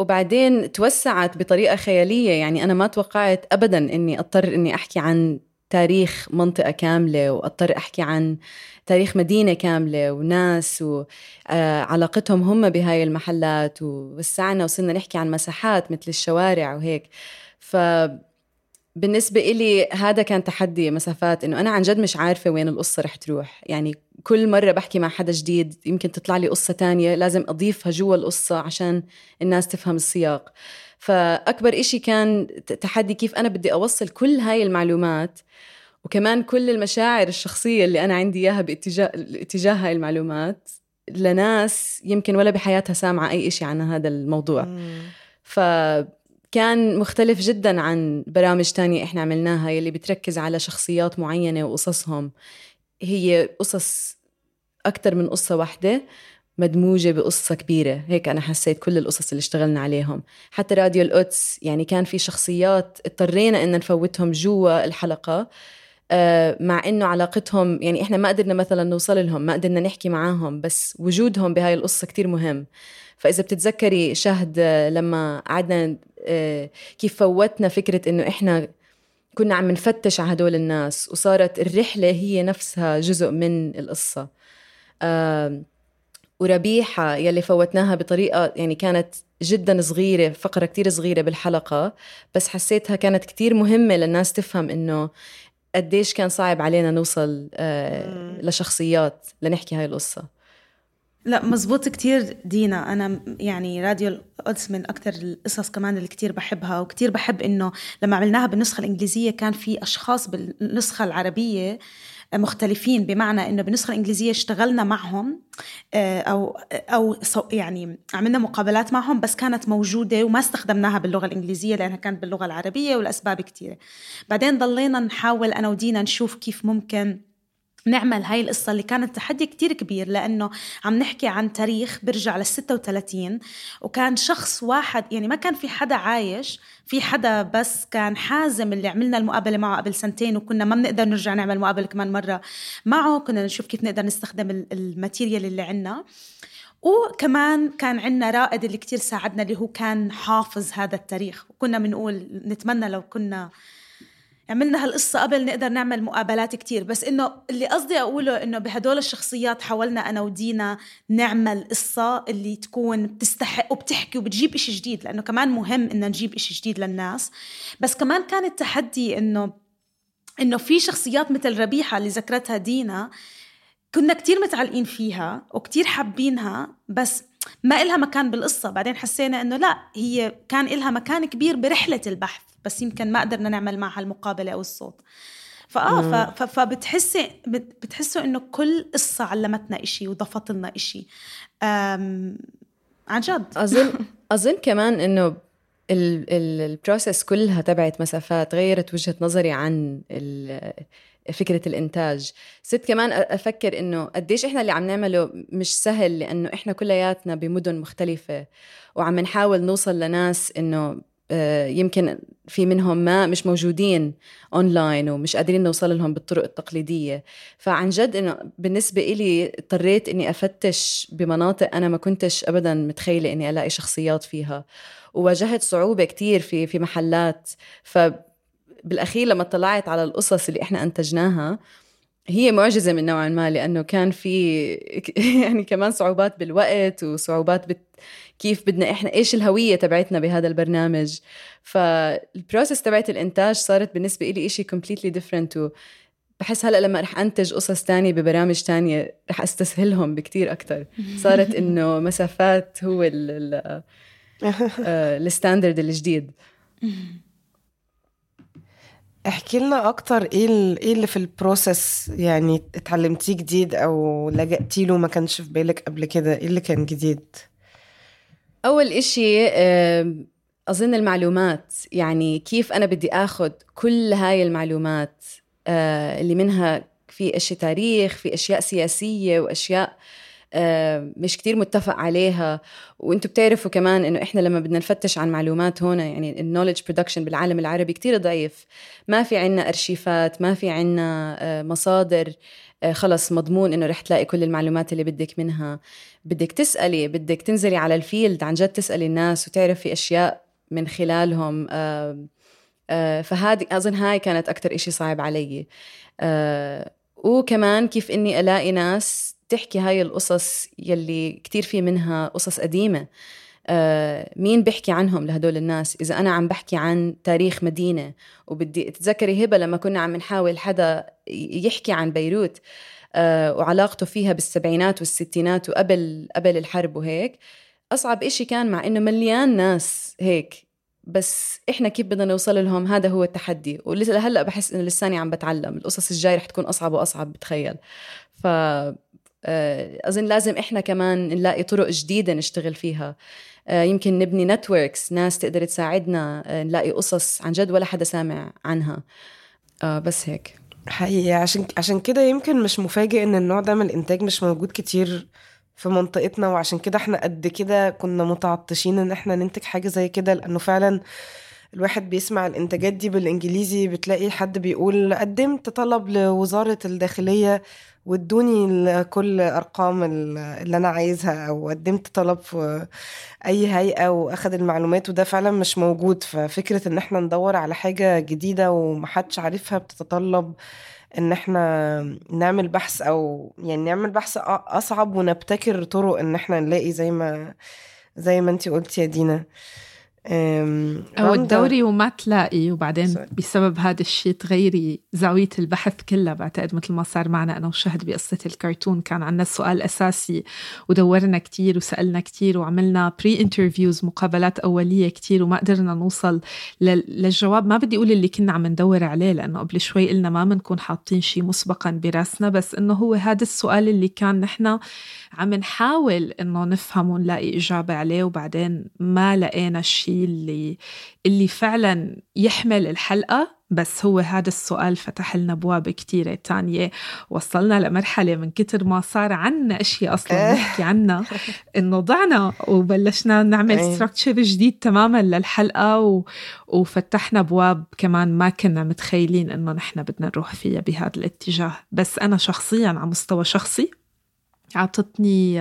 وبعدين 0.00 0.72
توسعت 0.72 1.38
بطريقة 1.38 1.76
خيالية. 1.76 2.30
يعني 2.30 2.64
أنا 2.64 2.74
ما 2.74 2.86
توقعت 2.86 3.46
أبدا 3.52 3.78
أني 3.78 4.18
أضطر 4.20 4.54
أني 4.54 4.74
أحكي 4.74 4.98
عن 4.98 5.40
تاريخ 5.70 6.28
منطقة 6.32 6.70
كاملة 6.70 7.30
وأضطر 7.32 7.76
أحكي 7.76 8.02
عن 8.02 8.38
تاريخ 8.86 9.16
مدينة 9.16 9.52
كاملة 9.54 10.12
وناس 10.12 10.84
وعلاقتهم 11.50 12.42
هم 12.42 12.70
بهاي 12.70 13.02
المحلات 13.02 13.82
ووسعنا 13.82 14.64
وصرنا 14.64 14.92
نحكي 14.92 15.18
عن 15.18 15.30
مساحات 15.30 15.92
مثل 15.92 16.04
الشوارع 16.08 16.74
وهيك. 16.74 17.08
ف 17.60 17.76
بالنسبة 18.96 19.40
إلي 19.40 19.88
هذا 19.92 20.22
كان 20.22 20.44
تحدي 20.44 20.90
مسافات 20.90 21.44
إنه 21.44 21.60
أنا 21.60 21.70
عن 21.70 21.82
جد 21.82 21.98
مش 21.98 22.16
عارفة 22.16 22.50
وين 22.50 22.68
القصة 22.68 23.02
رح 23.02 23.16
تروح. 23.16 23.62
يعني 23.66 23.94
كل 24.22 24.48
مرة 24.48 24.72
بحكي 24.72 24.98
مع 24.98 25.08
حدا 25.08 25.32
جديد 25.32 25.74
يمكن 25.86 26.12
تطلع 26.12 26.36
لي 26.36 26.48
قصة 26.48 26.74
تانية 26.74 27.14
لازم 27.14 27.44
أضيفها 27.48 27.90
جوا 27.90 28.16
القصة 28.16 28.58
عشان 28.58 29.02
الناس 29.42 29.68
تفهم 29.68 29.96
السياق. 29.96 30.52
فأكبر 30.98 31.80
إشي 31.80 31.98
كان 31.98 32.46
تحدي 32.80 33.14
كيف 33.14 33.34
أنا 33.34 33.48
بدي 33.48 33.72
أوصل 33.72 34.08
كل 34.08 34.36
هاي 34.36 34.62
المعلومات 34.62 35.40
وكمان 36.04 36.42
كل 36.42 36.70
المشاعر 36.70 37.28
الشخصية 37.28 37.84
اللي 37.84 38.04
أنا 38.04 38.14
عندي 38.14 38.38
إياها 38.38 38.60
باتجاه 38.60 39.12
اتجاه 39.14 39.74
هاي 39.74 39.92
المعلومات 39.92 40.70
لناس 41.10 42.02
يمكن 42.04 42.36
ولا 42.36 42.50
بحياتها 42.50 42.94
سامعة 42.94 43.30
أي 43.30 43.48
إشي 43.48 43.64
عن 43.64 43.80
هذا 43.80 44.08
الموضوع. 44.08 44.66
فكان 46.52 46.98
مختلف 46.98 47.40
جدا 47.40 47.80
عن 47.80 48.24
برامج 48.26 48.70
تانية 48.70 49.04
إحنا 49.04 49.20
عملناها 49.20 49.70
يلي 49.70 49.90
بتركز 49.90 50.38
على 50.38 50.58
شخصيات 50.58 51.18
معينة 51.18 51.64
وقصصهم. 51.64 52.30
هي 53.02 53.48
قصص 53.60 54.16
أكثر 54.86 55.14
من 55.14 55.28
قصة 55.28 55.56
واحدة 55.56 56.02
مدموجة 56.58 57.12
بقصة 57.12 57.54
كبيرة. 57.54 58.04
هيك 58.08 58.28
أنا 58.28 58.40
حسيت 58.40 58.78
كل 58.78 58.98
القصص 58.98 59.30
اللي 59.32 59.40
اشتغلنا 59.40 59.80
عليهم. 59.80 60.22
حتى 60.50 60.74
راديو 60.74 61.02
القدس 61.02 61.58
يعني 61.62 61.84
كان 61.84 62.04
في 62.04 62.18
شخصيات 62.18 62.98
اضطرينا 63.06 63.64
إن 63.64 63.72
نفوتهم 63.72 64.32
جوا 64.32 64.84
الحلقة 64.84 65.48
آه، 66.10 66.56
مع 66.60 66.82
إنه 66.86 67.06
علاقتهم 67.06 67.82
يعني 67.82 68.02
إحنا 68.02 68.16
ما 68.16 68.28
قدرنا 68.28 68.54
مثلا 68.54 68.84
نوصل 68.84 69.26
لهم 69.26 69.42
ما 69.42 69.52
قدرنا 69.52 69.80
نحكي 69.80 70.08
معاهم 70.08 70.60
بس 70.60 70.96
وجودهم 71.00 71.54
بهاي 71.54 71.74
القصة 71.74 72.06
كتير 72.06 72.26
مهم. 72.28 72.66
فإذا 73.20 73.42
بتتذكري 73.42 74.14
شهد 74.14 74.60
لما 74.92 75.42
قعدنا 75.46 75.96
آه، 76.26 76.70
كيف 76.98 77.16
فوتنا 77.16 77.68
فكرة 77.68 78.08
إنه 78.08 78.28
إحنا 78.28 78.68
كنا 79.34 79.54
عم 79.54 79.70
نفتش 79.70 80.20
على 80.20 80.32
هدول 80.32 80.54
الناس 80.54 81.08
وصارت 81.12 81.58
الرحلة 81.58 82.10
هي 82.10 82.42
نفسها 82.42 83.00
جزء 83.00 83.30
من 83.30 83.78
القصة. 83.78 84.28
وربيحة 86.40 87.16
يلي 87.16 87.42
فوتناها 87.42 87.94
بطريقة 87.94 88.52
يعني 88.56 88.74
كانت 88.74 89.14
جدا 89.42 89.80
صغيرة 89.80 90.32
فقرة 90.32 90.66
كتير 90.66 90.88
صغيرة 90.88 91.22
بالحلقة 91.22 91.92
بس 92.34 92.48
حسيتها 92.48 92.96
كانت 92.96 93.24
كتير 93.24 93.54
مهمة 93.54 93.96
للناس 93.96 94.32
تفهم 94.32 94.70
إنه 94.70 95.10
قديش 95.74 96.14
كان 96.14 96.28
صعب 96.28 96.62
علينا 96.62 96.90
نوصل 96.90 97.48
آه 97.54 98.40
لشخصيات 98.42 99.26
لنحكي 99.42 99.74
هاي 99.74 99.84
القصة. 99.84 100.39
لا 101.24 101.44
مزبوط 101.44 101.88
كتير 101.88 102.36
دينا. 102.44 102.92
أنا 102.92 103.20
يعني 103.40 103.82
راديو 103.84 104.08
القدس 104.40 104.70
من 104.70 104.90
أكتر 104.90 105.12
القصص 105.12 105.70
كمان 105.70 105.96
اللي 105.96 106.08
كتير 106.08 106.32
بحبها 106.32 106.80
وكتير 106.80 107.10
بحب 107.10 107.42
إنه 107.42 107.72
لما 108.02 108.16
عملناها 108.16 108.46
بالنسخة 108.46 108.80
الإنجليزية 108.80 109.30
كان 109.30 109.52
في 109.52 109.82
أشخاص 109.82 110.28
بالنسخة 110.28 111.04
العربية 111.04 111.78
مختلفين 112.34 113.06
بمعنى 113.06 113.48
إنه 113.48 113.62
بالنسخة 113.62 113.90
الإنجليزية 113.92 114.30
اشتغلنا 114.30 114.84
معهم 114.84 115.42
آه، 115.94 116.20
أو 116.20 116.56
أو 116.70 117.16
يعني 117.52 117.98
عملنا 118.14 118.38
مقابلات 118.38 118.92
معهم 118.92 119.20
بس 119.20 119.36
كانت 119.36 119.68
موجودة 119.68 120.24
وما 120.24 120.38
استخدمناها 120.38 120.98
باللغة 120.98 121.26
الإنجليزية 121.26 121.76
لأنها 121.76 121.96
كانت 121.96 122.20
باللغة 122.20 122.46
العربية 122.46 122.96
والاسباب 122.96 123.40
كثيره 123.40 123.76
بعدين 124.28 124.58
ضلينا 124.58 125.00
نحاول 125.00 125.52
أنا 125.52 125.68
ودينا 125.68 126.02
نشوف 126.02 126.34
كيف 126.34 126.64
ممكن 126.64 127.20
نعمل 127.86 128.22
هاي 128.22 128.40
القصة 128.40 128.72
اللي 128.72 128.82
كانت 128.82 129.16
تحدي 129.16 129.46
كتير 129.46 129.72
كبير 129.72 130.08
لأنه 130.08 130.50
عم 130.84 130.98
نحكي 130.98 131.26
عن 131.26 131.52
تاريخ 131.52 131.98
برجع 132.02 132.36
لل 132.36 132.46
36 132.46 133.38
وكان 133.80 134.16
شخص 134.16 134.62
واحد 134.62 135.04
يعني 135.12 135.28
ما 135.28 135.34
كان 135.34 135.54
في 135.54 135.68
حدا 135.68 135.94
عايش 135.94 136.60
في 136.86 137.00
حدا 137.00 137.42
بس 137.42 137.86
كان 137.90 138.16
حازم 138.16 138.72
اللي 138.72 138.88
عملنا 138.88 139.18
المقابلة 139.18 139.56
معه 139.56 139.76
قبل 139.76 139.94
سنتين 139.94 140.36
وكنا 140.36 140.64
ما 140.64 140.74
بنقدر 140.74 141.04
نرجع 141.04 141.34
نعمل 141.34 141.58
مقابلة 141.58 141.86
كمان 141.86 142.12
مرة 142.12 142.40
معه 142.84 143.18
كنا 143.18 143.44
نشوف 143.44 143.66
كيف 143.66 143.84
نقدر 143.84 144.06
نستخدم 144.06 144.66
الماتيريال 144.72 145.44
اللي 145.44 145.62
عنا 145.62 146.04
وكمان 146.82 147.70
كان 147.70 147.98
عندنا 147.98 148.30
رائد 148.30 148.64
اللي 148.64 148.78
كتير 148.78 148.98
ساعدنا 148.98 149.42
اللي 149.42 149.56
هو 149.56 149.68
كان 149.68 150.12
حافظ 150.12 150.70
هذا 150.72 150.94
التاريخ. 150.94 151.46
وكنا 151.50 151.78
بنقول 151.78 152.42
نتمنى 152.46 152.88
لو 152.88 153.02
كنا 153.02 153.50
عملنا 154.50 154.84
هالقصة 154.84 155.22
قبل 155.22 155.44
نقدر 155.44 155.68
نعمل 155.68 156.02
مقابلات 156.02 156.56
كتير 156.56 156.84
بس 156.84 157.04
إنه 157.04 157.32
اللي 157.50 157.66
قصدي 157.66 158.00
أقوله 158.00 158.42
إنه 158.42 158.58
بهدول 158.58 158.98
الشخصيات 158.98 159.62
حاولنا 159.62 160.00
أنا 160.00 160.20
ودينا 160.20 160.78
نعمل 161.08 161.64
قصة 161.70 162.24
اللي 162.28 162.56
تكون 162.56 163.06
بتستحق 163.06 163.72
وبتحكي 163.72 164.18
وبتجيب 164.18 164.54
إشي 164.54 164.72
جديد 164.72 165.04
لأنه 165.04 165.22
كمان 165.22 165.48
مهم 165.48 165.90
إن 165.90 166.04
نجيب 166.04 166.34
إشي 166.34 166.54
جديد 166.54 166.80
للناس. 166.80 167.30
بس 167.80 167.94
كمان 167.94 168.22
كان 168.22 168.44
التحدي 168.44 169.18
إنه 169.18 169.52
إنه 170.40 170.56
في 170.56 170.80
شخصيات 170.80 171.30
مثل 171.30 171.60
ربيحة 171.60 171.98
اللي 171.98 172.08
ذكرتها 172.08 172.56
دينا 172.56 173.10
كنا 173.94 174.14
كتير 174.14 174.40
متعلقين 174.40 174.84
فيها 174.84 175.46
وكتير 175.54 175.84
حابينها 175.84 176.68
بس 176.88 177.24
ما 177.64 177.82
إلها 177.82 177.96
مكان 177.96 178.30
بالقصة. 178.30 178.70
بعدين 178.70 178.96
حسينا 178.96 179.40
إنه 179.40 179.56
لا 179.56 179.78
هي 179.94 180.34
كان 180.48 180.66
إلها 180.66 180.90
مكان 180.90 181.24
كبير 181.24 181.56
برحلة 181.56 182.00
البحث. 182.06 182.49
بس 182.64 182.82
يمكن 182.82 183.12
ما 183.12 183.20
قدرنا 183.20 183.48
نعمل 183.48 183.78
معها 183.78 184.00
المقابلة 184.00 184.52
أو 184.52 184.60
الصوت. 184.60 185.00
فاه 185.68 186.30
فبتحسي 186.30 187.30
بتحسوا 187.46 188.22
إنه 188.22 188.38
كل 188.38 188.86
قصة 188.94 189.24
علمتنا 189.24 189.82
إشي 189.82 190.08
وضفت 190.08 190.50
لنا 190.50 190.72
إشي. 190.76 191.06
عن 191.62 193.20
جد. 193.20 193.44
اظن 193.56 193.92
أظن 194.32 194.56
كمان 194.62 195.00
إنه 195.00 195.36
ال 195.90 196.07
process 196.07 197.24
كلها 197.24 197.62
تبعت 197.62 198.00
مسافات 198.00 198.54
غيرت 198.54 198.94
وجهة 198.94 199.14
نظري 199.20 199.50
عن 199.50 200.00
فكرة 201.32 201.68
الإنتاج. 201.68 202.32
صرت 202.62 202.84
كمان 202.84 203.12
أفكر 203.12 203.78
إنه 203.78 204.04
قديش 204.04 204.44
إحنا 204.44 204.60
اللي 204.60 204.72
عم 204.72 204.86
نعمله 204.86 205.30
مش 205.34 205.78
سهل 205.78 206.18
لأنه 206.18 206.50
إحنا 206.54 206.72
كلياتنا 206.72 207.34
بمدن 207.34 207.80
مختلفة 207.80 208.46
وعم 208.94 209.20
نحاول 209.20 209.60
نوصل 209.60 210.00
لناس 210.00 210.52
إنه 210.58 210.78
آه، 210.86 211.00
يمكن 211.66 212.18
في 212.48 212.66
منهم 212.66 212.96
ما 212.96 213.26
مش 213.26 213.46
موجودين 213.46 214.14
اونلاين 214.54 215.10
ومش 215.10 215.36
قادرين 215.36 215.62
نوصل 215.62 215.98
لهم 215.98 216.14
بالطرق 216.14 216.42
التقليدية. 216.42 217.24
فعن 217.58 217.88
جد 217.90 218.16
إنه 218.16 218.36
بالنسبة 218.58 219.02
إلي 219.02 219.52
اضطريت 219.58 220.08
إني 220.08 220.30
أفتش 220.30 221.08
بمناطق 221.12 221.74
أنا 221.74 221.88
ما 221.88 221.96
كنتش 221.96 222.44
ابدا 222.44 222.74
متخيلة 222.74 223.32
إني 223.32 223.50
ألاقي 223.50 223.70
شخصيات 223.70 224.24
فيها. 224.24 224.64
وواجهت 225.14 225.62
صعوبة 225.62 226.04
كتير 226.04 226.40
في 226.40 226.66
في 226.66 226.78
محلات. 226.78 227.50
فبالأخير 227.82 229.26
لما 229.26 229.44
طلعت 229.44 229.88
على 229.88 230.04
القصص 230.04 230.48
اللي 230.48 230.62
إحنا 230.62 230.82
أنتجناها 230.82 231.58
هي 232.26 232.52
معجزة 232.52 232.92
من 232.92 233.06
نوع 233.06 233.28
ما 233.28 233.50
لأنه 233.50 233.82
كان 233.82 234.10
في 234.10 234.72
يعني 235.42 235.64
كمان 235.64 235.90
صعوبات 235.90 236.38
بالوقت 236.38 237.04
وصعوبات 237.04 237.68
بت 237.68 237.78
كيف 238.38 238.66
بدنا 238.66 238.90
إحنا 238.90 239.14
إيش 239.14 239.34
الهوية 239.34 239.76
تبعتنا 239.76 240.18
بهذا 240.18 240.48
البرنامج. 240.48 241.18
فالبروسس 241.62 242.82
تبعت 242.82 243.10
الإنتاج 243.10 243.54
صارت 243.54 243.94
بالنسبة 243.94 244.30
لي 244.30 244.46
إشي 244.46 244.64
completely 244.64 245.12
different 245.20 245.70
بحس 246.40 246.64
هلأ 246.64 246.80
لما 246.80 247.00
رح 247.00 247.18
أنتج 247.18 247.54
قصص 247.54 247.84
تانية 247.84 248.12
ببرامج 248.12 248.62
تانية 248.62 249.14
رح 249.30 249.40
أستسهلهم 249.40 250.14
بكتير 250.14 250.52
أكثر 250.52 250.84
صارت 251.24 251.54
إنه 251.54 251.98
مسافات 251.98 252.84
هو 252.84 253.02
ال 254.86 254.96
standard 254.96 255.78
الجديد. 255.78 256.30
احكي 259.26 259.58
لنا 259.58 259.88
أكتر 259.88 260.22
إيه 260.22 260.48
إيه 260.76 260.92
اللي 260.92 261.06
في 261.06 261.16
ال 261.16 261.28
process 261.28 262.10
يعني 262.16 262.62
اتعلمتيه 262.74 263.36
جديد 263.36 263.74
أو 263.74 264.30
لجأتي 264.30 264.84
له 264.84 264.96
ما 264.96 265.08
كانش 265.08 265.40
في 265.40 265.52
بالك 265.52 265.82
قبل 265.86 266.04
كده؟ 266.04 266.36
إيه 266.36 266.46
اللي 266.46 266.60
كان 266.60 266.86
جديد؟ 266.86 267.36
أول 268.64 268.86
إشي 268.86 269.48
أظن 270.68 270.94
المعلومات 270.94 271.74
يعني 271.92 272.38
كيف 272.38 272.72
أنا 272.72 272.86
بدي 272.86 273.08
اخذ 273.12 273.50
كل 273.74 274.12
هاي 274.12 274.42
المعلومات 274.42 275.24
آه، 275.66 276.20
اللي 276.20 276.34
منها 276.34 276.84
في 277.08 277.36
اشياء 277.36 277.58
تاريخ 277.58 278.16
في 278.16 278.34
إشياء 278.34 278.60
سياسية 278.60 279.40
وإشياء 279.40 279.96
مش 281.16 281.36
كتير 281.38 281.56
متفق 281.56 281.96
عليها. 281.96 282.60
وأنتم 282.98 283.28
بتعرفوا 283.28 283.70
كمان 283.70 284.04
إنه 284.04 284.22
إحنا 284.22 284.40
لما 284.40 284.60
بدنا 284.60 284.78
نفتش 284.78 285.18
عن 285.18 285.30
معلومات 285.30 285.82
هون 285.82 286.00
يعني 286.00 286.40
ال 286.40 286.44
knowledge 286.44 286.80
production 286.82 287.24
بالعالم 287.24 287.58
العربي 287.58 287.92
كتير 287.92 288.16
ضعيف. 288.16 288.66
ما 289.08 289.22
في 289.22 289.36
عنا 289.36 289.68
أرشيفات 289.68 290.42
ما 290.42 290.54
في 290.54 290.70
عنا 290.70 291.36
آه، 291.40 291.62
مصادر 291.62 292.32
آه، 292.82 292.92
خلص 292.92 293.32
مضمون 293.32 293.72
إنه 293.72 293.86
رح 293.86 294.00
تلاقي 294.00 294.24
كل 294.24 294.42
المعلومات 294.42 294.92
اللي 294.92 295.04
بدك 295.04 295.38
منها. 295.38 295.80
بدك 296.24 296.52
تسألي 296.52 297.08
بدك 297.08 297.42
تنزلي 297.42 297.76
على 297.76 297.94
ال 297.94 298.02
field 298.02 298.42
عن 298.42 298.54
جد 298.54 298.68
تسألي 298.68 299.06
الناس 299.06 299.48
وتعرفي 299.48 299.92
أشياء 299.92 300.44
من 300.70 300.88
خلالهم. 300.88 301.66
فهذه 303.22 303.66
أظن 303.72 303.94
هاي 303.94 304.18
كانت 304.18 304.48
أكثر 304.48 304.74
إشي 304.74 304.90
صعب 304.90 305.20
علي. 305.20 305.66
وكمان 307.16 307.88
كيف 307.88 308.10
إني 308.10 308.40
ألاقي 308.40 308.72
ناس 308.72 309.36
تحكي 309.50 309.78
هاي 309.78 310.02
القصص 310.02 310.68
يلي 310.78 311.32
كتير 311.44 311.62
في 311.62 311.82
منها 311.82 312.28
قصص 312.28 312.60
قديمة. 312.60 313.06
آه 313.66 314.30
مين 314.36 314.62
بحكي 314.62 314.92
عنهم 314.92 315.26
لهدول 315.26 315.56
الناس؟ 315.56 315.96
إذا 316.00 316.18
أنا 316.18 316.30
عم 316.30 316.48
بحكي 316.48 316.76
عن 316.76 317.14
تاريخ 317.24 317.64
مدينة 317.64 318.12
وبدي 318.46 318.84
تتذكري 318.84 319.44
هبة 319.44 319.58
لما 319.58 319.76
كنا 319.76 320.00
عم 320.00 320.16
نحاول 320.16 320.58
حدا 320.58 321.06
يحكي 321.50 321.92
عن 321.92 322.10
بيروت 322.10 322.60
آه 323.14 323.52
وعلاقته 323.54 324.06
فيها 324.06 324.32
بالسبعينات 324.32 324.98
والستينات 324.98 325.68
وقبل 325.70 326.28
قبل 326.36 326.56
الحرب 326.56 326.96
وهيك 326.96 327.38
أصعب 327.92 328.24
إشي 328.24 328.44
كان 328.44 328.70
مع 328.70 328.86
إنه 328.86 329.00
مليان 329.00 329.56
ناس 329.56 330.16
هيك. 330.20 330.66
بس 331.04 331.60
إحنا 331.70 331.88
كيف 331.88 332.06
بدنا 332.06 332.24
نوصل 332.24 332.64
لهم؟ 332.64 332.86
هذا 332.86 333.08
هو 333.08 333.24
التحدي. 333.24 333.80
ولهلا 333.84 334.42
بحس 334.42 334.72
إنه 334.72 334.82
لساني 334.82 335.18
عم 335.18 335.30
بتعلم. 335.30 335.76
القصص 335.76 336.10
الجاي 336.10 336.36
رح 336.36 336.46
تكون 336.46 336.64
أصعب 336.64 336.92
وأصعب 336.92 337.32
بتخيل. 337.32 337.74
ف 338.42 338.46
آه، 339.44 339.98
أظن 340.04 340.24
لازم 340.24 340.56
إحنا 340.56 340.80
كمان 340.80 341.28
نلاقي 341.28 341.62
طرق 341.62 341.88
جديدة 341.88 342.34
نشتغل 342.34 342.74
فيها. 342.74 343.16
آه، 343.68 343.82
يمكن 343.82 344.18
نبني 344.18 344.44
نتوركس 344.44 345.12
ناس 345.12 345.38
تقدر 345.38 345.64
تساعدنا 345.64 346.42
آه، 346.46 346.62
نلاقي 346.62 346.90
قصص 346.90 347.42
عن 347.42 347.52
جد 347.52 347.70
ولا 347.70 347.84
حدا 347.84 348.04
سامع 348.04 348.52
عنها. 348.64 349.02
بس 349.84 350.28
هيك. 350.28 350.58
حقيقي 350.88 351.32
عشان 351.32 351.66
عشان 351.76 352.00
كده 352.00 352.22
يمكن 352.22 352.62
مش 352.62 352.78
مفاجئ 352.80 353.22
إن 353.22 353.34
النوع 353.34 353.60
ده 353.60 353.74
من 353.74 353.86
الإنتاج 353.86 354.22
مش 354.22 354.42
موجود 354.42 354.70
كتير 354.74 355.28
في 355.76 355.88
منطقتنا 355.88 356.48
وعشان 356.48 356.78
كده 356.78 356.96
إحنا 356.96 357.22
قد 357.22 357.46
كده 357.46 357.90
كنا 357.90 358.24
متعطشين 358.24 358.98
إن 358.98 359.12
إحنا 359.12 359.36
ننتج 359.36 359.62
حاجة 359.62 359.88
زي 359.88 360.08
كده 360.08 360.34
لأنه 360.34 360.58
فعلا 360.58 361.00
الواحد 361.74 362.10
بيسمع 362.10 362.46
الإنتاجات 362.46 362.92
دي 362.92 363.08
بالإنجليزي 363.08 363.88
بتلاقي 363.88 364.30
حد 364.30 364.58
بيقول 364.58 365.14
قدمت 365.14 365.68
طلب 365.70 366.08
لوزارة 366.08 366.78
الداخلية 366.84 367.62
وادوني 368.06 369.04
كل 369.04 369.40
أرقام 369.40 370.02
اللي 370.02 370.76
أنا 370.76 370.88
عايزها 370.88 371.48
أو 371.48 371.68
قدمت 371.68 372.08
طلب 372.08 372.40
في 372.40 372.86
أي 373.46 373.74
هيئة 373.74 374.08
وأخد 374.08 374.54
المعلومات 374.54 375.08
وده 375.08 375.24
فعلا 375.24 375.50
مش 375.50 375.78
موجود. 375.78 376.22
ففكرة 376.22 376.88
إن 376.88 376.98
إحنا 376.98 377.20
ندور 377.20 377.56
على 377.56 377.74
حاجة 377.74 378.18
جديدة 378.20 378.72
ومحدش 378.72 379.38
عارفها 379.38 379.78
بتتطلب 379.78 380.54
إن 381.18 381.32
إحنا 381.32 382.18
نعمل 382.30 382.68
بحث 382.68 383.02
أو 383.02 383.52
يعني 383.58 383.82
نعمل 383.84 384.10
بحث 384.10 384.36
أصعب 384.46 385.16
ونبتكر 385.16 385.84
طرق 385.84 386.18
إن 386.18 386.34
إحنا 386.34 386.60
نلاقي 386.60 386.92
زي 386.92 387.10
ما 387.10 387.54
زي 388.16 388.40
ما 388.40 388.50
أنتي 388.50 388.70
قلتي 388.70 389.00
يا 389.00 389.06
دينا. 389.06 389.44
أو 390.26 391.34
الدوري 391.34 391.82
وما 391.82 392.08
تلاقي 392.08 392.70
وبعدين 392.70 393.14
بسبب 393.38 393.78
هذا 393.78 394.00
الشيء 394.00 394.32
تغيري 394.32 395.00
زاوية 395.12 395.48
البحث 395.58 395.94
كلها. 396.08 396.34
بعتقد 396.34 396.74
مثل 396.74 396.92
ما 396.92 397.02
صار 397.02 397.28
معنا 397.28 397.56
أنا 397.56 397.66
وشهد 397.68 398.04
بقصة 398.06 398.38
الكرتون 398.46 399.00
كان 399.00 399.22
عندنا 399.22 399.42
السؤال 399.42 399.82
أساسي 399.82 400.44
ودورنا 400.88 401.38
كتير 401.38 401.76
وسألنا 401.76 402.20
كتير 402.20 402.58
وعملنا 402.58 403.12
pre-interviews 403.20 404.04
مقابلات 404.04 404.58
أولية 404.58 405.08
كتير 405.08 405.42
وما 405.42 405.56
قدرنا 405.56 405.94
نوصل 405.94 406.40
للجواب. 406.80 407.66
ما 407.66 407.76
بدي 407.76 407.96
أقول 407.96 408.12
اللي 408.12 408.28
كنا 408.28 408.52
عم 408.52 408.66
ندور 408.66 409.04
عليه 409.04 409.32
لأنه 409.32 409.58
قبل 409.58 409.80
شوي 409.80 410.08
قلنا 410.08 410.30
ما 410.30 410.44
بنكون 410.44 410.78
حاطين 410.78 411.20
شيء 411.20 411.42
مسبقا 411.42 411.90
براسنا 411.90 412.48
بس 412.48 412.74
إنه 412.74 412.94
هو 412.94 413.14
هذا 413.14 413.42
السؤال 413.42 413.88
اللي 413.88 414.08
كان 414.08 414.40
نحن 414.40 414.78
عم 415.32 415.54
نحاول 415.54 416.22
إنه 416.40 416.64
نفهم 416.64 417.10
ونلاقي 417.10 417.56
إجابة 417.56 417.94
عليه 417.94 418.24
وبعدين 418.24 418.84
ما 419.00 419.36
لقينا 419.36 419.78
الشيء 419.78 420.09
الشيء 420.10 420.24
اللي 420.24 420.78
اللي 421.26 421.48
فعلا 421.48 422.16
يحمل 422.36 422.86
الحلقة. 422.86 423.60
بس 423.72 424.04
هو 424.04 424.18
هذا 424.18 424.48
السؤال 424.48 424.96
فتح 424.96 425.36
لنا 425.36 425.52
أبواب 425.52 425.88
كثيره 425.88 426.34
تانية. 426.34 426.90
وصلنا 427.30 427.80
لمرحلة 427.80 428.36
من 428.36 428.50
كتر 428.50 428.84
ما 428.84 429.00
صار 429.00 429.32
عنا 429.32 429.80
أشياء 429.80 430.14
أصلا 430.14 430.50
إيه. 430.50 430.54
نحكي 430.54 430.82
عنها. 430.82 431.24
إنه 431.78 432.00
ضعنا 432.00 432.52
وبلشنا 432.68 433.42
نعمل 433.42 433.94
ستراكشر 433.94 434.36
إيه. 434.36 434.44
جديد 434.44 434.78
تماما 434.80 435.22
للحلقة. 435.22 436.00
و... 436.00 436.24
وفتحنا 436.68 437.40
أبواب 437.40 437.84
كمان 437.98 438.38
ما 438.38 438.48
كنا 438.48 438.84
متخيلين 438.84 439.50
إنه 439.50 439.72
نحن 439.72 440.02
بدنا 440.02 440.26
نروح 440.26 440.54
فيها 440.54 440.80
بهذا 440.80 441.12
الاتجاه. 441.16 441.72
بس 441.92 442.18
أنا 442.18 442.36
شخصيا 442.36 442.88
على 442.88 443.06
مستوى 443.06 443.44
شخصي 443.44 443.99
عطتني 444.74 445.60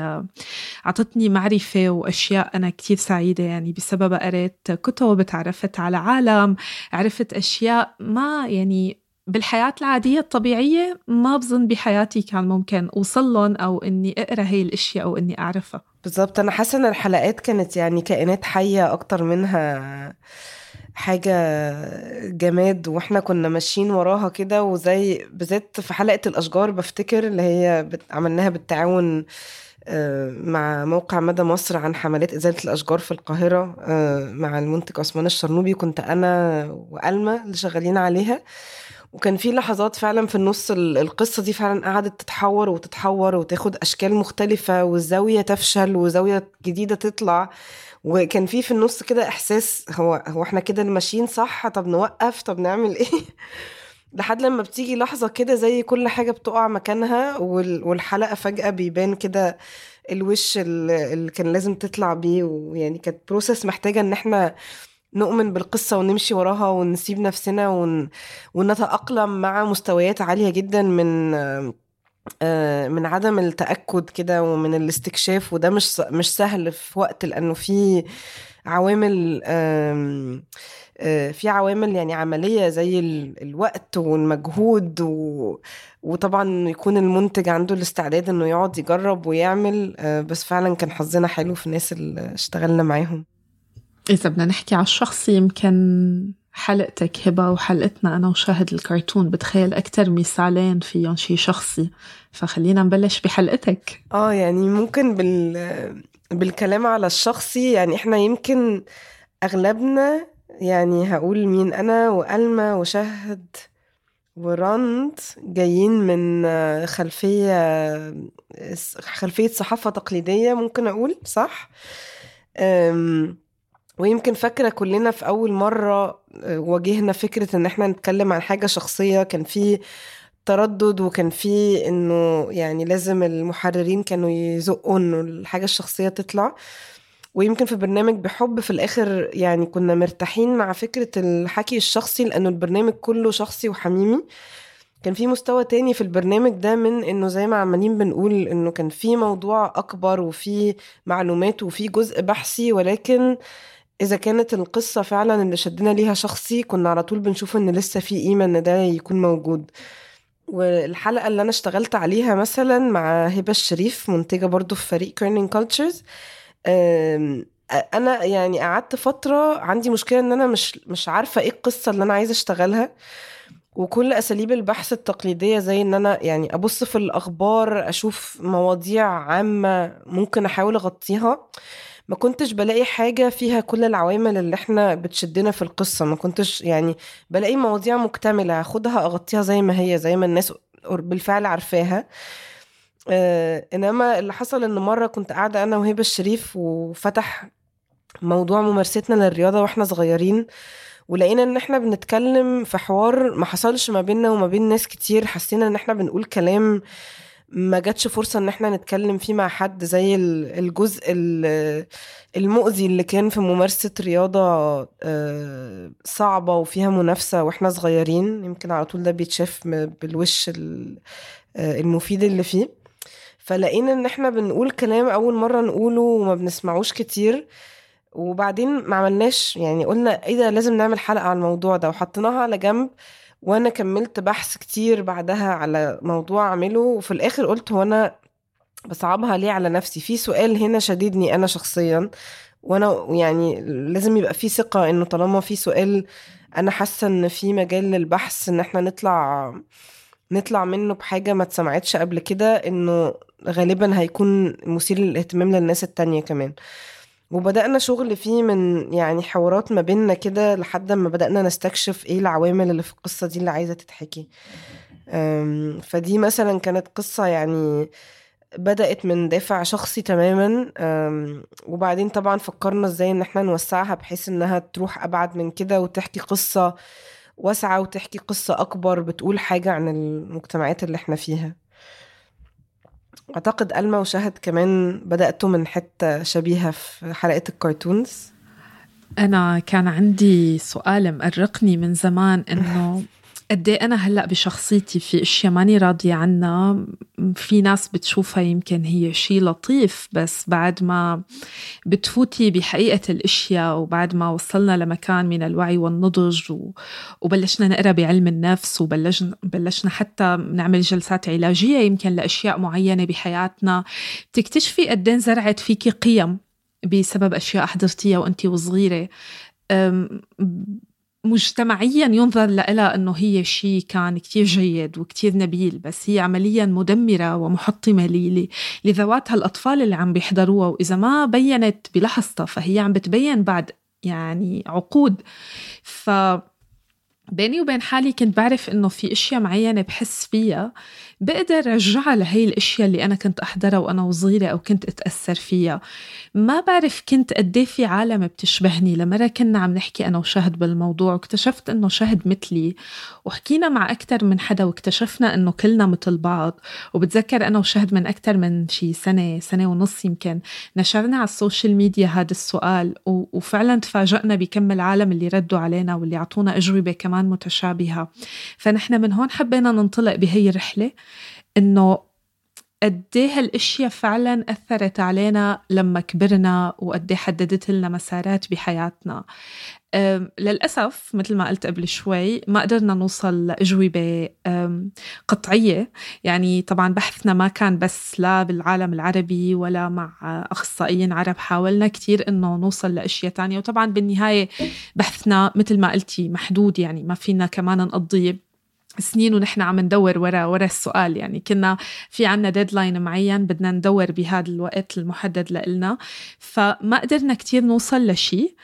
عطتني 0.85 1.29
معرفة 1.29 1.89
وأشياء 1.89 2.55
أنا 2.55 2.69
كتير 2.69 2.97
سعيدة 2.97 3.43
يعني 3.43 3.71
بسببها 3.71 4.25
قريت 4.25 4.71
كتب 4.71 5.21
تعرفت 5.21 5.79
على 5.79 5.97
عالم 5.97 6.55
عرفت 6.93 7.33
أشياء 7.33 7.95
ما 7.99 8.47
يعني 8.47 8.99
بالحياة 9.27 9.73
العادية 9.81 10.19
الطبيعية 10.19 10.99
ما 11.07 11.37
بظن 11.37 11.67
بحياتي 11.67 12.21
كان 12.21 12.47
ممكن 12.47 12.89
أوصل 12.95 13.33
لهم 13.33 13.55
أو 13.55 13.77
إني 13.77 14.15
أقرأ 14.17 14.43
هي 14.43 14.61
الأشياء 14.61 15.05
أو 15.05 15.17
إني 15.17 15.39
أعرفها. 15.39 15.81
بالضبط. 16.03 16.39
أنا 16.39 16.51
حاسة 16.51 16.77
إن 16.77 16.85
الحلقات 16.85 17.39
كانت 17.39 17.77
يعني 17.77 18.01
كائنات 18.01 18.45
حية 18.45 18.93
أكتر 18.93 19.23
منها 19.23 20.15
حاجة 20.99 21.33
جماد 22.29 22.87
وإحنا 22.87 23.19
كنا 23.19 23.49
ماشيين 23.49 23.91
وراها 23.91 24.29
كده 24.29 24.63
وزي 24.63 25.25
بالذات 25.33 25.79
في 25.81 25.93
حلقة 25.93 26.19
الأشجار 26.27 26.71
بفتكر 26.71 27.27
اللي 27.27 27.41
هي 27.41 27.89
عملناها 28.11 28.49
بالتعاون 28.49 29.25
آه، 29.87 30.29
مع 30.29 30.85
موقع 30.85 31.19
مدى 31.19 31.43
مصر 31.43 31.77
عن 31.77 31.95
حملات 31.95 32.33
إزالة 32.33 32.57
الأشجار 32.63 32.99
في 32.99 33.11
القاهرة 33.11 33.75
آه، 33.79 34.31
مع 34.31 34.59
المنتج 34.59 34.99
عثمان 34.99 35.25
الشرنوبي 35.25 35.73
كنت 35.73 35.99
أنا 35.99 36.63
وألمة 36.91 37.43
اللي 37.43 37.57
شغالين 37.57 37.97
عليها. 37.97 38.41
وكان 39.13 39.37
في 39.37 39.51
لحظات 39.51 39.95
فعلا 39.95 40.27
في 40.27 40.35
النص 40.35 40.71
القصة 40.71 41.43
دي 41.43 41.53
فعلا 41.53 41.85
قعدت 41.93 42.19
تتحور 42.21 42.69
وتتحور 42.69 43.35
وتاخد 43.35 43.75
أشكال 43.81 44.13
مختلفة 44.15 44.83
والزاوية 44.83 45.41
تفشل 45.41 45.95
وزاوية 45.95 46.47
جديدة 46.65 46.95
تطلع. 46.95 47.49
وكان 48.03 48.45
في 48.45 48.61
في 48.61 48.71
النص 48.71 49.03
كده 49.03 49.27
إحساس 49.27 49.85
هو 49.91 50.23
هو 50.27 50.43
إحنا 50.43 50.59
كده 50.59 50.83
ماشيين 50.83 51.27
صح؟ 51.27 51.67
طب 51.67 51.87
نوقف؟ 51.87 52.41
طب 52.41 52.59
نعمل 52.59 52.95
إيه؟ 52.95 53.07
لحد 54.13 54.41
لما 54.41 54.61
بتيجي 54.63 54.95
لحظة 54.95 55.27
كده 55.27 55.55
زي 55.55 55.83
كل 55.83 56.07
حاجة 56.07 56.31
بتقع 56.31 56.67
مكانها 56.67 57.37
وال- 57.37 57.83
والحلقة 57.83 58.35
فجأة 58.35 58.69
بيبان 58.69 59.15
كده 59.15 59.57
الوش 60.11 60.57
ال- 60.57 60.91
اللي 60.91 61.31
كان 61.31 61.53
لازم 61.53 61.75
تطلع 61.75 62.13
بيه. 62.13 62.43
ويعني 62.43 62.97
كانت 62.97 63.17
بروسس 63.29 63.65
محتاجة 63.65 63.99
إن 63.99 64.13
إحنا 64.13 64.55
نؤمن 65.13 65.53
بالقصة 65.53 65.97
ونمشي 65.97 66.33
وراها 66.33 66.69
ونسيب 66.69 67.19
نفسنا 67.19 67.69
ون... 67.69 68.09
ونتأقلم 68.53 69.41
مع 69.41 69.63
مستويات 69.65 70.21
عالية 70.21 70.49
جدا 70.49 70.81
من 70.81 71.33
آه، 72.41 72.87
من 72.87 73.05
عدم 73.05 73.39
التأكد 73.39 74.09
كده 74.09 74.43
ومن 74.43 74.73
الاستكشاف. 74.75 75.53
وده 75.53 75.69
مش 75.69 76.01
مش 76.11 76.35
سهل 76.35 76.71
في 76.71 76.99
وقت 76.99 77.25
لأنه 77.25 77.53
في 77.53 78.03
عوامل 78.65 79.41
آه، 79.45 81.31
في 81.31 81.49
عوامل 81.49 81.95
يعني 81.95 82.13
عملية 82.13 82.69
زي 82.69 82.99
ال- 82.99 83.41
الوقت 83.43 83.97
والمجهود 83.97 85.01
و... 85.01 85.57
وطبعا 86.03 86.69
يكون 86.69 86.97
المنتج 86.97 87.49
عنده 87.49 87.75
الاستعداد 87.75 88.29
إنه 88.29 88.47
يقعد 88.47 88.77
يجرب 88.77 89.25
ويعمل. 89.25 89.95
آه، 89.99 90.21
بس 90.21 90.43
فعلا 90.43 90.75
كان 90.75 90.91
حظنا 90.91 91.27
حلو 91.27 91.55
في 91.55 91.67
الناس 91.67 91.91
اللي 91.93 92.33
اشتغلنا 92.33 92.83
معاهم. 92.83 93.25
إذا 94.09 94.29
بدنا 94.29 94.45
نحكي 94.45 94.75
على 94.75 94.83
الشخصي 94.83 95.31
يمكن 95.35 96.33
حلقتك 96.51 97.27
هبة 97.27 97.51
وحلقتنا 97.51 98.15
أنا 98.15 98.27
وشاهد 98.27 98.73
الكرتون 98.73 99.29
بتخيل 99.29 99.73
أكتر 99.73 100.09
مثالين 100.09 100.79
فيهم 100.79 101.15
شي 101.15 101.37
شخصي. 101.37 101.89
فخلينا 102.31 102.83
نبلش 102.83 103.21
بحلقتك. 103.21 104.03
آه 104.13 104.33
يعني 104.33 104.69
ممكن 104.69 105.15
بال 105.15 106.03
بالكلام 106.31 106.87
على 106.87 107.07
الشخصي 107.07 107.71
يعني 107.71 107.95
إحنا 107.95 108.17
يمكن 108.17 108.83
أغلبنا 109.43 110.27
يعني 110.61 111.13
هقول 111.13 111.47
مين 111.47 111.73
أنا 111.73 112.09
وألما 112.09 112.73
وشهد 112.75 113.45
ورند 114.35 115.19
جايين 115.43 115.91
من 115.91 116.45
خلفية 116.85 118.13
خلفية 118.99 119.47
صحافة 119.47 119.89
تقليدية 119.89 120.53
ممكن 120.53 120.87
أقول 120.87 121.15
صح؟ 121.25 121.69
أم، 122.57 123.37
ويمكن 123.99 124.33
فاكرة 124.33 124.69
كلنا 124.69 125.11
في 125.11 125.27
أول 125.27 125.51
مرة 125.51 126.19
واجهنا 126.45 127.11
فكرة 127.13 127.55
إن 127.55 127.65
إحنا 127.65 127.87
نتكلم 127.87 128.33
عن 128.33 128.41
حاجة 128.41 128.65
شخصية 128.65 129.23
كان 129.23 129.43
في 129.43 129.79
تردد 130.45 131.01
وكان 131.01 131.29
في 131.29 131.87
إنه 131.87 132.47
يعني 132.51 132.85
لازم 132.85 133.23
المحررين 133.23 134.03
كانوا 134.03 134.29
يزقوا 134.29 134.97
إنه 134.97 135.21
الحاجة 135.21 135.63
الشخصية 135.63 136.09
تطلع. 136.09 136.55
ويمكن 137.33 137.65
في 137.65 137.75
برنامج 137.75 138.15
بحب 138.15 138.59
في 138.59 138.69
الآخر 138.69 139.29
يعني 139.33 139.65
كنا 139.65 139.95
مرتاحين 139.95 140.57
مع 140.57 140.73
فكرة 140.73 141.09
الحكي 141.17 141.77
الشخصي 141.77 142.23
لأنه 142.23 142.49
البرنامج 142.49 142.93
كله 142.93 143.31
شخصي 143.31 143.69
وحميمي. 143.69 144.23
كان 145.03 145.13
في 145.13 145.27
مستوى 145.27 145.63
تاني 145.63 145.93
في 145.93 146.01
البرنامج 146.01 146.51
ده 146.51 146.75
من 146.75 147.03
إنه 147.03 147.27
زي 147.27 147.47
ما 147.47 147.55
عمالين 147.55 147.97
بنقول 147.97 148.33
إنه 148.47 148.71
كان 148.71 148.89
في 148.89 149.15
موضوع 149.15 149.65
أكبر 149.75 150.21
وفي 150.21 150.75
معلومات 151.05 151.63
وفي 151.63 151.87
جزء 151.87 152.21
بحثي 152.21 152.73
ولكن 152.73 153.37
إذا 154.01 154.15
كانت 154.17 154.53
القصة 154.53 155.01
فعلا 155.01 155.41
اللي 155.41 155.57
شدنا 155.57 155.89
ليها 155.93 156.13
شخصي 156.13 156.63
كنا 156.63 156.89
على 156.89 157.03
طول 157.03 157.19
بنشوف 157.19 157.57
إن 157.57 157.69
لسه 157.69 157.99
في 157.99 158.21
قيمة 158.23 158.45
إن 158.45 158.63
ده 158.63 158.77
يكون 158.77 159.21
موجود. 159.21 159.71
والحلقة 160.47 161.27
اللي 161.27 161.41
أنا 161.41 161.49
اشتغلت 161.49 161.95
عليها 161.95 162.35
مثلا 162.35 162.79
مع 162.79 163.27
هبة 163.27 163.51
الشريف 163.51 164.09
منتجة 164.09 164.45
برضو 164.45 164.75
في 164.75 164.87
فريق 164.87 165.13
Kerning 165.13 165.49
Cultures 165.49 166.03
أنا 167.93 168.23
يعني 168.23 168.59
قعدت 168.59 168.95
فترة 168.95 169.59
عندي 169.59 169.89
مشكلة 169.89 170.19
إن 170.19 170.31
أنا 170.31 170.47
مش 170.47 170.79
مش 170.87 171.09
عارفة 171.09 171.41
إيه 171.41 171.49
القصة 171.49 171.91
اللي 171.91 172.03
أنا 172.03 172.13
عايزة 172.13 172.31
أشتغلها. 172.31 172.91
وكل 173.75 174.13
أساليب 174.13 174.51
البحث 174.51 174.93
التقليدية 174.93 175.59
زي 175.59 175.81
إن 175.81 175.93
أنا 175.93 176.23
يعني 176.23 176.55
أبص 176.55 176.83
في 176.83 176.97
الأخبار 176.97 177.89
أشوف 177.89 178.37
مواضيع 178.41 179.07
عامة 179.07 179.97
ممكن 180.05 180.45
أحاول 180.45 180.75
أغطيها. 180.75 181.47
ما 182.09 182.15
كنتش 182.15 182.51
بلاقي 182.53 182.85
حاجة 182.85 183.29
فيها 183.29 183.59
كل 183.59 183.83
العوامل 183.83 184.37
اللي 184.37 184.53
إحنا 184.55 184.95
بتشدنا 184.95 185.51
في 185.51 185.61
القصة. 185.61 186.05
ما 186.05 186.15
كنتش 186.15 186.61
يعني 186.61 186.95
بلاقي 187.29 187.55
مواضيع 187.55 187.97
مكتملة 187.97 188.59
هاخدها 188.59 189.05
أغطيها 189.05 189.41
زي 189.41 189.61
ما 189.61 189.79
هي 189.79 189.97
زي 189.97 190.15
ما 190.15 190.25
الناس 190.25 190.53
بالفعل 190.91 191.45
عارفاها. 191.45 192.07
آه 193.09 193.67
إنما 193.73 194.19
اللي 194.19 194.33
حصل 194.33 194.63
إن 194.63 194.75
مرة 194.75 195.07
كنت 195.07 195.31
قاعدة 195.31 195.63
أنا 195.63 195.77
وهبة 195.77 195.99
الشريف 196.01 196.55
وفتح 196.55 197.49
موضوع 198.21 198.61
ممارستنا 198.61 199.15
للرياضة 199.29 199.61
وإحنا 199.61 199.83
صغيرين 199.83 200.47
ولقينا 201.07 201.43
إن 201.43 201.57
إحنا 201.57 201.77
بنتكلم 201.77 202.63
في 202.63 202.77
حوار 202.77 203.35
ما 203.35 203.45
حصلش 203.45 203.89
ما 203.89 204.01
بيننا 204.01 204.31
وما 204.31 204.47
بين 204.47 204.61
ناس 204.69 204.87
كتير 204.87 205.25
حسينا 205.25 205.67
إن 205.67 205.75
إحنا 205.75 205.93
بنقول 205.93 206.23
كلام 206.23 206.81
ما 207.51 207.79
جاتش 207.79 208.07
فرصة 208.07 208.39
إن 208.39 208.47
إحنا 208.47 208.69
نتكلم 208.69 209.17
فيه 209.17 209.33
مع 209.33 209.47
حد 209.47 209.83
زي 209.83 210.15
ال- 210.15 210.59
الجزء 210.59 211.01
ال- 211.07 211.85
المؤذي 212.37 212.85
اللي 212.85 213.03
كان 213.03 213.29
في 213.29 213.39
ممارسة 213.39 213.91
رياضة 214.01 214.39
آه، 215.03 215.91
صعبة 216.05 216.55
وفيها 216.55 216.89
منافسة 216.89 217.43
وإحنا 217.43 217.69
صغيرين. 217.69 218.45
يمكن 218.45 218.71
على 218.71 218.85
طول 218.85 219.03
ده 219.03 219.11
بيتشاف 219.11 219.59
بالوش 220.01 220.49
ال- 220.49 220.97
آه، 221.55 221.79
المفيد 221.79 222.23
اللي 222.23 222.43
فيه. 222.43 222.69
فلقينا 223.37 223.93
إن 223.93 224.05
إحنا 224.05 224.29
بنقول 224.29 224.71
كلام 224.71 225.07
أول 225.09 225.33
مرة 225.33 225.61
نقوله 225.61 226.01
وما 226.01 226.35
بنسمعوش 226.35 226.93
كتير. 226.93 227.47
وبعدين 228.13 228.69
ما 228.83 228.95
عملناش 228.95 229.55
يعني 229.57 229.85
قلنا 229.85 230.25
إيه 230.25 230.37
ده 230.37 230.49
لازم 230.49 230.73
نعمل 230.77 230.99
حلقة 230.99 231.23
على 231.23 231.37
الموضوع 231.37 231.77
ده. 231.77 231.89
وحطيناها 231.89 232.39
على 232.41 232.57
جنب. 232.57 232.89
وأنا 233.41 233.69
كملت 233.69 234.19
بحث 234.19 234.57
كتير 234.57 235.01
بعدها 235.01 235.47
على 235.53 235.99
موضوع 236.01 236.47
أعمله 236.47 236.79
وفي 236.79 237.11
الآخر 237.11 237.45
قلت 237.45 237.71
هو 237.71 237.81
أنا 237.81 238.15
بصعبها 238.85 239.37
ليه 239.37 239.51
على 239.51 239.69
نفسي؟ 239.69 239.99
في 239.99 240.17
سؤال 240.17 240.57
هنا 240.57 240.79
شديدني 240.79 241.35
أنا 241.35 241.47
شخصيا 241.47 242.09
وأنا 242.63 243.05
يعني 243.09 243.61
لازم 243.93 244.17
يبقى 244.17 244.33
في 244.33 244.49
ثقة 244.49 244.89
إنه 244.89 245.05
طالما 245.05 245.39
في 245.39 245.55
سؤال 245.55 246.05
أنا 246.57 246.71
حاسة 246.71 247.07
إن 247.07 247.27
في 247.27 247.53
مجال 247.53 247.91
للبحث 247.91 248.49
إن 248.49 248.59
إحنا 248.59 248.81
نطلع 248.81 249.53
نطلع 250.31 250.65
منه 250.65 250.93
بحاجة 250.93 251.33
ما 251.33 251.43
اتسمعتش 251.43 251.95
قبل 251.95 252.19
كده 252.19 252.45
إنه 252.55 253.13
غالبا 253.47 253.99
هيكون 253.99 254.55
مثير 254.65 254.99
للاهتمام 254.99 255.55
للناس 255.55 255.83
التانية 255.83 256.21
كمان. 256.21 256.53
وبدأنا 257.31 257.79
شغل 257.79 258.15
فيه 258.15 258.43
من 258.43 258.93
يعني 258.93 259.21
حوارات 259.23 259.71
ما 259.71 259.81
بيننا 259.81 260.13
كده 260.13 260.55
لحد 260.55 260.91
ما 260.91 261.09
بدأنا 261.09 261.41
نستكشف 261.41 262.05
إيه 262.05 262.19
العوامل 262.19 262.69
اللي 262.71 262.83
في 262.83 262.91
القصة 262.93 263.27
دي 263.27 263.39
اللي 263.39 263.51
عايزة 263.51 263.73
تتحكي. 263.73 264.29
فدي 265.83 266.17
مثلا 266.17 266.59
كانت 266.59 266.87
قصة 266.95 267.25
يعني 267.25 267.89
بدأت 268.57 269.05
من 269.05 269.29
دافع 269.29 269.63
شخصي 269.63 270.01
تماما 270.01 270.71
وبعدين 271.65 272.09
طبعا 272.09 272.37
فكرنا 272.37 272.87
إزاي 272.87 273.11
إن 273.11 273.21
إحنا 273.21 273.41
نوسعها 273.41 273.95
بحيث 273.95 274.29
إنها 274.29 274.59
تروح 274.59 275.03
أبعد 275.03 275.37
من 275.37 275.51
كده 275.51 275.81
وتحكي 275.81 276.19
قصة 276.19 276.75
واسعة 277.37 277.81
وتحكي 277.81 278.17
قصة 278.17 278.61
أكبر 278.61 278.99
بتقول 278.99 279.39
حاجة 279.39 279.71
عن 279.71 279.87
المجتمعات 279.87 280.83
اللي 280.83 280.95
إحنا 280.95 281.15
فيها. 281.15 281.55
أعتقد 283.35 283.73
ألما 283.73 283.99
وشهد 283.99 284.33
كمان 284.41 285.01
بدأتوا 285.05 285.49
من 285.49 285.67
حتة 285.67 286.23
شبيهة 286.23 286.71
في 286.71 287.13
حلقة 287.13 287.43
الكرتونز. 287.49 288.31
أنا 289.19 289.59
كان 289.59 289.87
عندي 289.87 290.57
سؤال 290.57 291.17
مقرقني 291.17 291.77
من 291.77 291.93
زمان 291.93 292.43
إنه 292.51 293.03
قد 293.51 293.69
إيه 293.69 293.75
أنا 293.75 293.95
هلأ 293.95 294.25
بشخصيتي 294.25 294.99
في 294.99 295.21
أشياء 295.21 295.53
ماني 295.53 295.77
راضية 295.77 296.13
عنها 296.13 296.85
في 297.35 297.61
ناس 297.61 297.87
بتشوفها 297.87 298.43
يمكن 298.43 298.83
هي 298.83 299.13
شيء 299.13 299.43
لطيف 299.43 300.09
بس 300.11 300.49
بعد 300.49 300.83
ما 300.83 301.21
بتفوتي 301.85 302.51
بحقيقة 302.51 303.01
الأشياء 303.09 303.77
وبعد 303.77 304.15
ما 304.15 304.29
وصلنا 304.29 304.77
لمكان 304.77 305.25
من 305.25 305.43
الوعي 305.43 305.77
والنضج 305.77 306.51
و... 306.51 306.71
وبلشنا 307.21 307.67
نقرأ 307.67 307.91
بعلم 307.91 308.27
النفس 308.27 308.81
وبلشنا 308.81 309.35
بلشنا 309.43 309.91
حتى 309.91 310.37
نعمل 310.53 310.81
جلسات 310.81 311.29
علاجية 311.29 311.77
يمكن 311.77 312.09
لأشياء 312.09 312.59
معينة 312.59 313.05
بحياتنا 313.05 313.83
بتكتشفي 314.31 314.89
قد 314.89 315.07
إيه 315.07 315.15
انزرعت 315.15 315.59
فيكي 315.59 315.89
قيم 315.89 316.37
بسبب 316.85 317.33
أشياء 317.33 317.65
حضرتيها 317.65 318.17
وانت 318.17 318.45
وصغيرة. 318.45 319.09
مجتمعيا 321.25 322.05
ينظر 322.05 322.45
لها 322.45 322.95
إنه 322.95 323.11
هي 323.11 323.43
شيء 323.43 323.81
كان 323.89 324.17
كتير 324.17 324.45
جيد 324.45 324.97
وكتير 324.97 325.37
نبيل 325.37 325.79
بس 325.79 326.09
هي 326.09 326.19
عمليا 326.19 326.65
مدمرة 326.65 327.35
ومحطمة 327.35 328.07
لذوات 328.85 329.31
هالأطفال 329.31 329.81
اللي 329.81 329.95
عم 329.95 330.13
بيحضروها 330.13 330.67
وإذا 330.67 330.95
ما 330.95 331.25
بينت 331.25 331.87
بلحظتها 331.95 332.45
فهي 332.45 332.79
عم 332.79 332.93
بتبين 332.93 333.43
بعد 333.43 333.71
يعني 334.03 334.63
عقود. 334.67 335.21
ف 335.83 336.09
بيني 337.31 337.61
وبين 337.61 337.81
حالي 337.81 338.11
كنت 338.13 338.37
بعرف 338.37 338.69
إنه 338.69 338.87
في 338.87 339.11
إشياء 339.11 339.41
معينة 339.41 339.81
بحس 339.81 340.25
فيها 340.25 340.73
بقدر 341.21 341.67
رجعها 341.67 342.15
لهي 342.15 342.43
الأشياء 342.43 342.87
اللي 342.87 343.05
أنا 343.05 343.15
كنت 343.15 343.39
أحضرها 343.39 343.77
وأنا 343.77 344.03
وصغيرة 344.03 344.47
أو 344.47 344.59
كنت 344.59 344.85
أتأثر 344.85 345.35
فيها. 345.35 345.81
ما 346.35 346.59
بعرف 346.59 347.03
كنت 347.09 347.33
قد 347.33 347.57
إيه 347.57 347.65
في 347.65 347.85
عالم 347.85 348.27
بتشبهني. 348.27 348.95
لمرة 348.95 349.27
كنا 349.27 349.59
عم 349.59 349.73
نحكي 349.73 350.07
أنا 350.07 350.17
وشهد 350.17 350.59
بالموضوع 350.59 351.13
واكتشفت 351.13 351.69
إنه 351.69 351.87
شهد 351.87 352.21
مثلي. 352.25 352.75
وحكينا 353.25 353.69
مع 353.69 353.91
أكثر 353.91 354.25
من 354.25 354.39
حدا 354.39 354.63
واكتشفنا 354.63 355.33
إنه 355.33 355.51
كلنا 355.51 355.85
مثل 355.85 356.17
بعض. 356.17 356.59
وبتذكر 356.93 357.47
أنا 357.47 357.59
وشهد 357.59 357.93
من 357.93 358.07
أكثر 358.07 358.37
من 358.37 358.67
شي 358.67 358.93
سنة 358.93 359.39
سنة 359.39 359.67
ونص 359.67 360.05
يمكن 360.05 360.39
نشرنا 360.77 361.17
على 361.17 361.23
السوشيال 361.23 361.75
ميديا 361.75 362.07
هذا 362.07 362.31
السؤال. 362.31 362.95
وفعلا 363.05 363.79
تفاجئنا 363.79 364.35
بكم 364.35 364.71
العالم 364.71 365.11
اللي 365.11 365.27
ردوا 365.27 365.59
علينا 365.59 365.95
واللي 365.95 366.17
أعطونا 366.17 366.57
أجوبة 366.57 366.91
كمان 366.91 367.29
متشابهة. 367.29 368.11
فنحن 368.57 369.01
من 369.01 369.13
هون 369.13 369.29
حبينا 369.29 369.71
ننطلق 369.71 370.15
بهي 370.15 370.49
الرحلة. 370.49 370.91
إنه 371.57 372.09
قد 372.83 373.03
إيه 373.15 373.39
هالأشياء 373.39 373.89
فعلا 373.89 374.45
أثرت 374.49 374.99
علينا 374.99 375.61
لما 375.69 375.99
كبرنا 375.99 376.73
وقد 376.79 377.11
إيه 377.11 377.17
حددت 377.17 377.71
لنا 377.71 377.89
مسارات 377.89 378.51
بحياتنا. 378.51 379.23
للأسف 380.39 381.11
مثل 381.13 381.35
ما 381.35 381.47
قلت 381.47 381.65
قبل 381.65 381.87
شوي 381.87 382.41
ما 382.47 382.61
قدرنا 382.61 382.93
نوصل 382.93 383.47
لأجوبة 383.47 384.29
قطعية. 385.27 385.91
يعني 386.23 386.61
طبعا 386.61 386.93
بحثنا 386.93 387.33
ما 387.33 387.47
كان 387.47 387.79
بس 387.79 388.19
لا 388.19 388.43
بالعالم 388.43 388.93
العربي 388.93 389.55
ولا 389.55 389.89
مع 389.89 390.13
أخصائيين 390.51 391.13
عرب 391.13 391.37
حاولنا 391.37 391.87
كتير 391.87 392.27
إنه 392.27 392.55
نوصل 392.55 392.95
لأشياء 392.95 393.31
تانية. 393.31 393.57
وطبعا 393.57 393.85
بالنهاية 393.85 394.49
بحثنا 394.95 395.51
مثل 395.55 395.79
ما 395.79 395.91
قلتي 395.91 396.29
محدود 396.29 396.79
يعني 396.79 397.03
ما 397.03 397.13
فينا 397.13 397.45
كمان 397.45 397.77
نقضي 397.77 398.39
سنين 398.99 399.33
ونحن 399.33 399.61
عم 399.61 399.79
ندور 399.79 400.17
ورا 400.19 400.45
ورا 400.45 400.65
السؤال. 400.65 401.17
يعني 401.17 401.39
كنا 401.47 401.77
في 402.09 402.25
عنا 402.25 402.49
ديدلاين 402.49 403.01
معين 403.01 403.45
بدنا 403.45 403.71
ندور 403.71 404.11
بهذا 404.11 404.49
الوقت 404.49 404.97
المحدد 404.97 405.51
لإلنا. 405.51 405.97
فما 406.39 406.99
قدرنا 406.99 407.33
كتير 407.33 407.63
نوصل 407.63 408.07
لشيء 408.07 408.55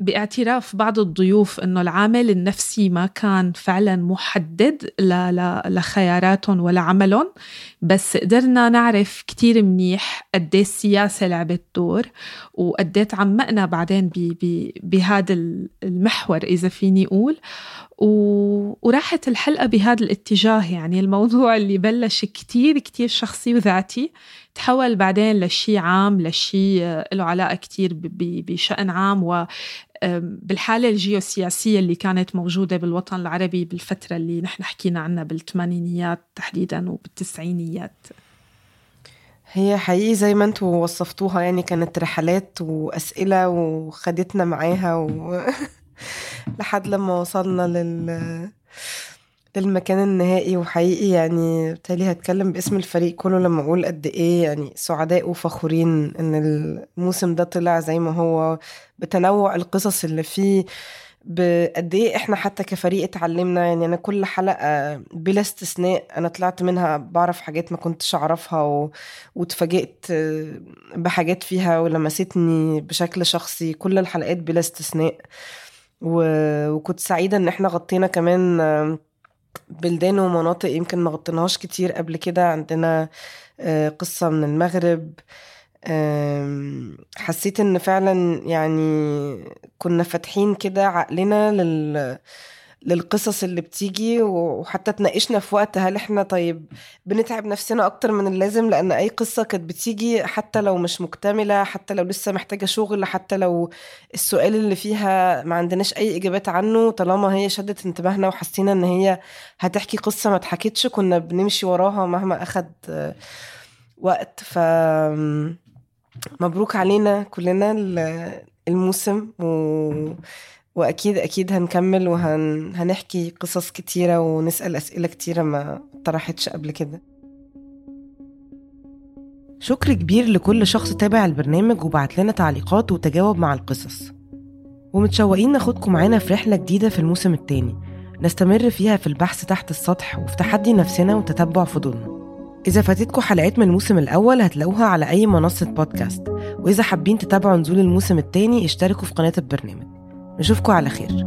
باعتراف 0.00 0.76
بعض 0.76 0.98
الضيوف 0.98 1.60
إنه 1.60 1.80
العامل 1.80 2.30
النفسي 2.30 2.88
ما 2.88 3.06
كان 3.06 3.52
فعلا 3.52 3.96
محدد 3.96 4.90
لخياراتهم 5.66 6.60
ولا 6.60 6.80
عملهم. 6.80 7.32
بس 7.82 8.16
قدرنا 8.16 8.68
نعرف 8.68 9.24
كتير 9.26 9.62
منيح 9.62 10.28
قد 10.34 10.56
السياسة 10.56 11.26
لعبت 11.26 11.62
دور 11.74 12.06
وقد 12.54 13.06
تعمقنا 13.06 13.66
بعدين 13.66 14.10
بهذا 14.82 15.32
المحور 15.82 16.42
إذا 16.42 16.68
فيني 16.68 17.06
أقول. 17.06 17.36
وراحت 18.82 19.28
الحلقة 19.28 19.66
بهذا 19.66 20.04
الاتجاه 20.04 20.72
يعني 20.72 21.00
الموضوع 21.00 21.56
اللي 21.56 21.78
بلش 21.78 22.24
كتير 22.24 22.78
كتير 22.78 23.08
شخصي 23.08 23.54
وذاتي. 23.54 24.12
تحول 24.54 24.96
بعدين 24.96 25.40
لشيء 25.40 25.78
عام 25.78 26.20
لشيء 26.20 26.82
له 27.12 27.24
علاقة 27.24 27.54
كتير 27.54 27.92
بشأن 28.20 28.90
عام 28.90 29.22
و 29.30 29.46
بالحالة 30.20 30.88
الجيوسياسية 30.88 31.78
اللي 31.78 31.94
كانت 31.94 32.36
موجودة 32.36 32.76
بالوطن 32.76 33.20
العربي 33.20 33.64
بالفترة 33.64 34.16
اللي 34.16 34.40
نحن 34.40 34.64
حكينا 34.64 35.00
عنها 35.00 35.24
بالثمانينيات 35.24 36.20
تحديدا 36.34 36.90
وبالتسعينيات. 36.90 38.06
هي 39.52 39.78
حقيقي 39.78 40.14
زي 40.14 40.34
ما 40.34 40.44
أنتوا 40.44 40.76
وصفتوها 40.76 41.40
يعني 41.40 41.62
كانت 41.62 41.98
رحلات 41.98 42.58
وأسئلة 42.60 43.48
وخدتنا 43.48 44.44
معاها 44.44 44.96
و... 44.96 45.40
لحد 46.58 46.86
لما 46.86 47.20
وصلنا 47.20 47.66
لل 47.66 48.50
للمكان 49.56 49.98
النهائي 50.02 50.56
وحقيقي 50.56 51.08
يعني 51.08 51.70
بالتالي 51.72 52.10
هتكلم 52.10 52.52
باسم 52.52 52.76
الفريق 52.76 53.14
كله 53.14 53.38
لما 53.38 53.62
أقول 53.62 53.86
قد 53.86 54.06
إيه 54.06 54.42
يعني 54.42 54.72
سعداء 54.76 55.28
وفخورين 55.30 56.16
إن 56.18 56.34
الموسم 56.98 57.34
ده 57.34 57.44
طلع 57.44 57.80
زي 57.80 57.98
ما 57.98 58.10
هو 58.10 58.58
بتنوع 58.98 59.54
القصص 59.54 60.04
اللي 60.04 60.22
فيه 60.22 60.64
بقد 61.24 61.94
إيه 61.94 62.16
إحنا 62.16 62.36
حتى 62.36 62.64
كفريق 62.64 63.02
اتعلمنا 63.04 63.66
يعني 63.66 63.84
أنا 63.84 63.96
كل 63.96 64.24
حلقة 64.24 64.96
بلا 65.14 65.40
استثناء 65.40 66.04
أنا 66.16 66.28
طلعت 66.28 66.62
منها 66.62 66.96
بعرف 66.96 67.40
حاجات 67.40 67.72
ما 67.72 67.78
كنتش 67.78 68.14
أعرفها 68.14 68.62
و... 68.62 68.90
واتفاجئت 69.34 70.06
بحاجات 70.96 71.42
فيها 71.42 71.78
ولمستني 71.80 72.80
بشكل 72.80 73.26
شخصي 73.26 73.72
كل 73.72 73.98
الحلقات 73.98 74.36
بلا 74.36 74.60
استثناء 74.60 75.16
و... 76.00 76.22
وكنت 76.70 77.00
سعيدة 77.00 77.36
إن 77.36 77.48
إحنا 77.48 77.68
غطينا 77.68 78.06
كمان 78.06 78.60
بلدان 79.68 80.18
ومناطق 80.18 80.68
يمكن 80.70 80.98
ما 80.98 81.10
غطيناهاش 81.10 81.58
كتير 81.58 81.92
قبل 81.92 82.16
كده. 82.16 82.48
عندنا 82.48 83.08
آه، 83.60 83.88
قصة 83.88 84.28
من 84.28 84.44
المغرب. 84.44 85.12
حسيت 87.16 87.60
إن 87.60 87.78
فعلا 87.78 88.42
يعني 88.46 89.44
كنا 89.78 90.02
فاتحين 90.02 90.54
كده 90.54 90.86
عقلنا 90.86 91.52
لل 91.52 92.18
للقصص 92.86 93.42
اللي 93.44 93.60
بتيجي 93.60 94.22
وحتى 94.22 94.92
تناقشنا 94.92 95.38
في 95.38 95.54
وقت 95.54 95.78
هل 95.78 95.96
إحنا 95.96 96.22
طيب 96.22 96.72
بنتعب 97.06 97.46
نفسنا 97.46 97.86
أكتر 97.86 98.12
من 98.12 98.26
اللازم 98.26 98.70
لأن 98.70 98.92
أي 98.92 99.08
قصة 99.08 99.42
كانت 99.42 99.64
بتيجي 99.64 100.24
حتى 100.24 100.60
لو 100.60 100.76
مش 100.76 101.00
مكتملة 101.00 101.64
حتى 101.64 101.94
لو 101.94 102.04
لسه 102.04 102.32
محتاجة 102.32 102.64
شغل 102.64 103.04
حتى 103.04 103.36
لو 103.36 103.70
السؤال 104.14 104.54
اللي 104.54 104.76
فيها 104.76 105.42
ما 105.44 105.54
عندناش 105.54 105.96
أي 105.96 106.16
إجابات 106.16 106.48
عنه 106.48 106.90
طالما 106.90 107.34
هي 107.34 107.48
شدت 107.48 107.86
انتباهنا 107.86 108.28
وحسينا 108.28 108.72
إن 108.72 108.84
هي 108.84 109.20
هتحكي 109.60 109.96
قصة 109.96 110.30
ما 110.30 110.36
اتحكتش 110.36 110.86
كنا 110.86 111.18
بنمشي 111.18 111.66
وراها 111.66 112.06
مهما 112.06 112.42
أخد 112.42 112.66
وقت. 113.98 114.40
ف 114.44 114.58
مبروك 116.40 116.76
علينا 116.76 117.22
كلنا 117.22 117.72
الموسم 118.68 119.28
و 119.38 119.44
وأكيد 120.74 121.18
أكيد 121.18 121.52
هنكمل 121.52 122.08
وهنحكي 122.08 123.22
وهن... 123.24 123.32
قصص 123.40 123.70
كتيرة 123.70 124.20
ونسأل 124.20 124.76
أسئلة 124.76 125.08
كتيرة 125.08 125.42
ما 125.42 125.80
طرحتش 126.04 126.48
قبل 126.48 126.70
كده. 126.70 127.02
شكر 129.60 129.92
كبير 129.92 130.24
لكل 130.26 130.66
شخص 130.66 130.94
تابع 130.94 131.24
البرنامج 131.24 131.84
وبعت 131.84 132.18
لنا 132.18 132.32
تعليقات 132.32 132.92
وتجاوب 132.92 133.38
مع 133.38 133.54
القصص. 133.54 134.12
ومتشوقين 134.92 135.52
ناخدكم 135.52 135.92
معانا 135.92 136.18
في 136.18 136.32
رحلة 136.32 136.56
جديدة 136.56 136.88
في 136.88 136.98
الموسم 136.98 137.34
التاني. 137.34 137.76
نستمر 138.22 138.70
فيها 138.70 138.96
في 138.96 139.06
البحث 139.06 139.44
تحت 139.44 139.70
السطح 139.70 140.18
وفي 140.18 140.36
تحدي 140.36 140.72
نفسنا 140.72 141.16
وتتبع 141.16 141.64
فضولنا. 141.64 142.20
إذا 142.66 142.82
فاتتكم 142.82 143.20
حلقات 143.20 143.58
من 143.58 143.66
الموسم 143.66 143.98
الأول 143.98 144.40
هتلاقوها 144.40 144.84
على 144.84 145.08
أي 145.08 145.26
منصة 145.26 145.66
بودكاست 145.66 146.28
وإذا 146.58 146.82
حابين 146.82 147.18
تتابعوا 147.18 147.56
نزول 147.56 147.78
الموسم 147.78 148.18
التاني 148.18 148.64
اشتركوا 148.64 149.04
في 149.04 149.14
قناة 149.14 149.32
البرنامج. 149.38 149.89
نشوفكم 150.40 150.72
على 150.72 150.88
خير. 150.90 151.26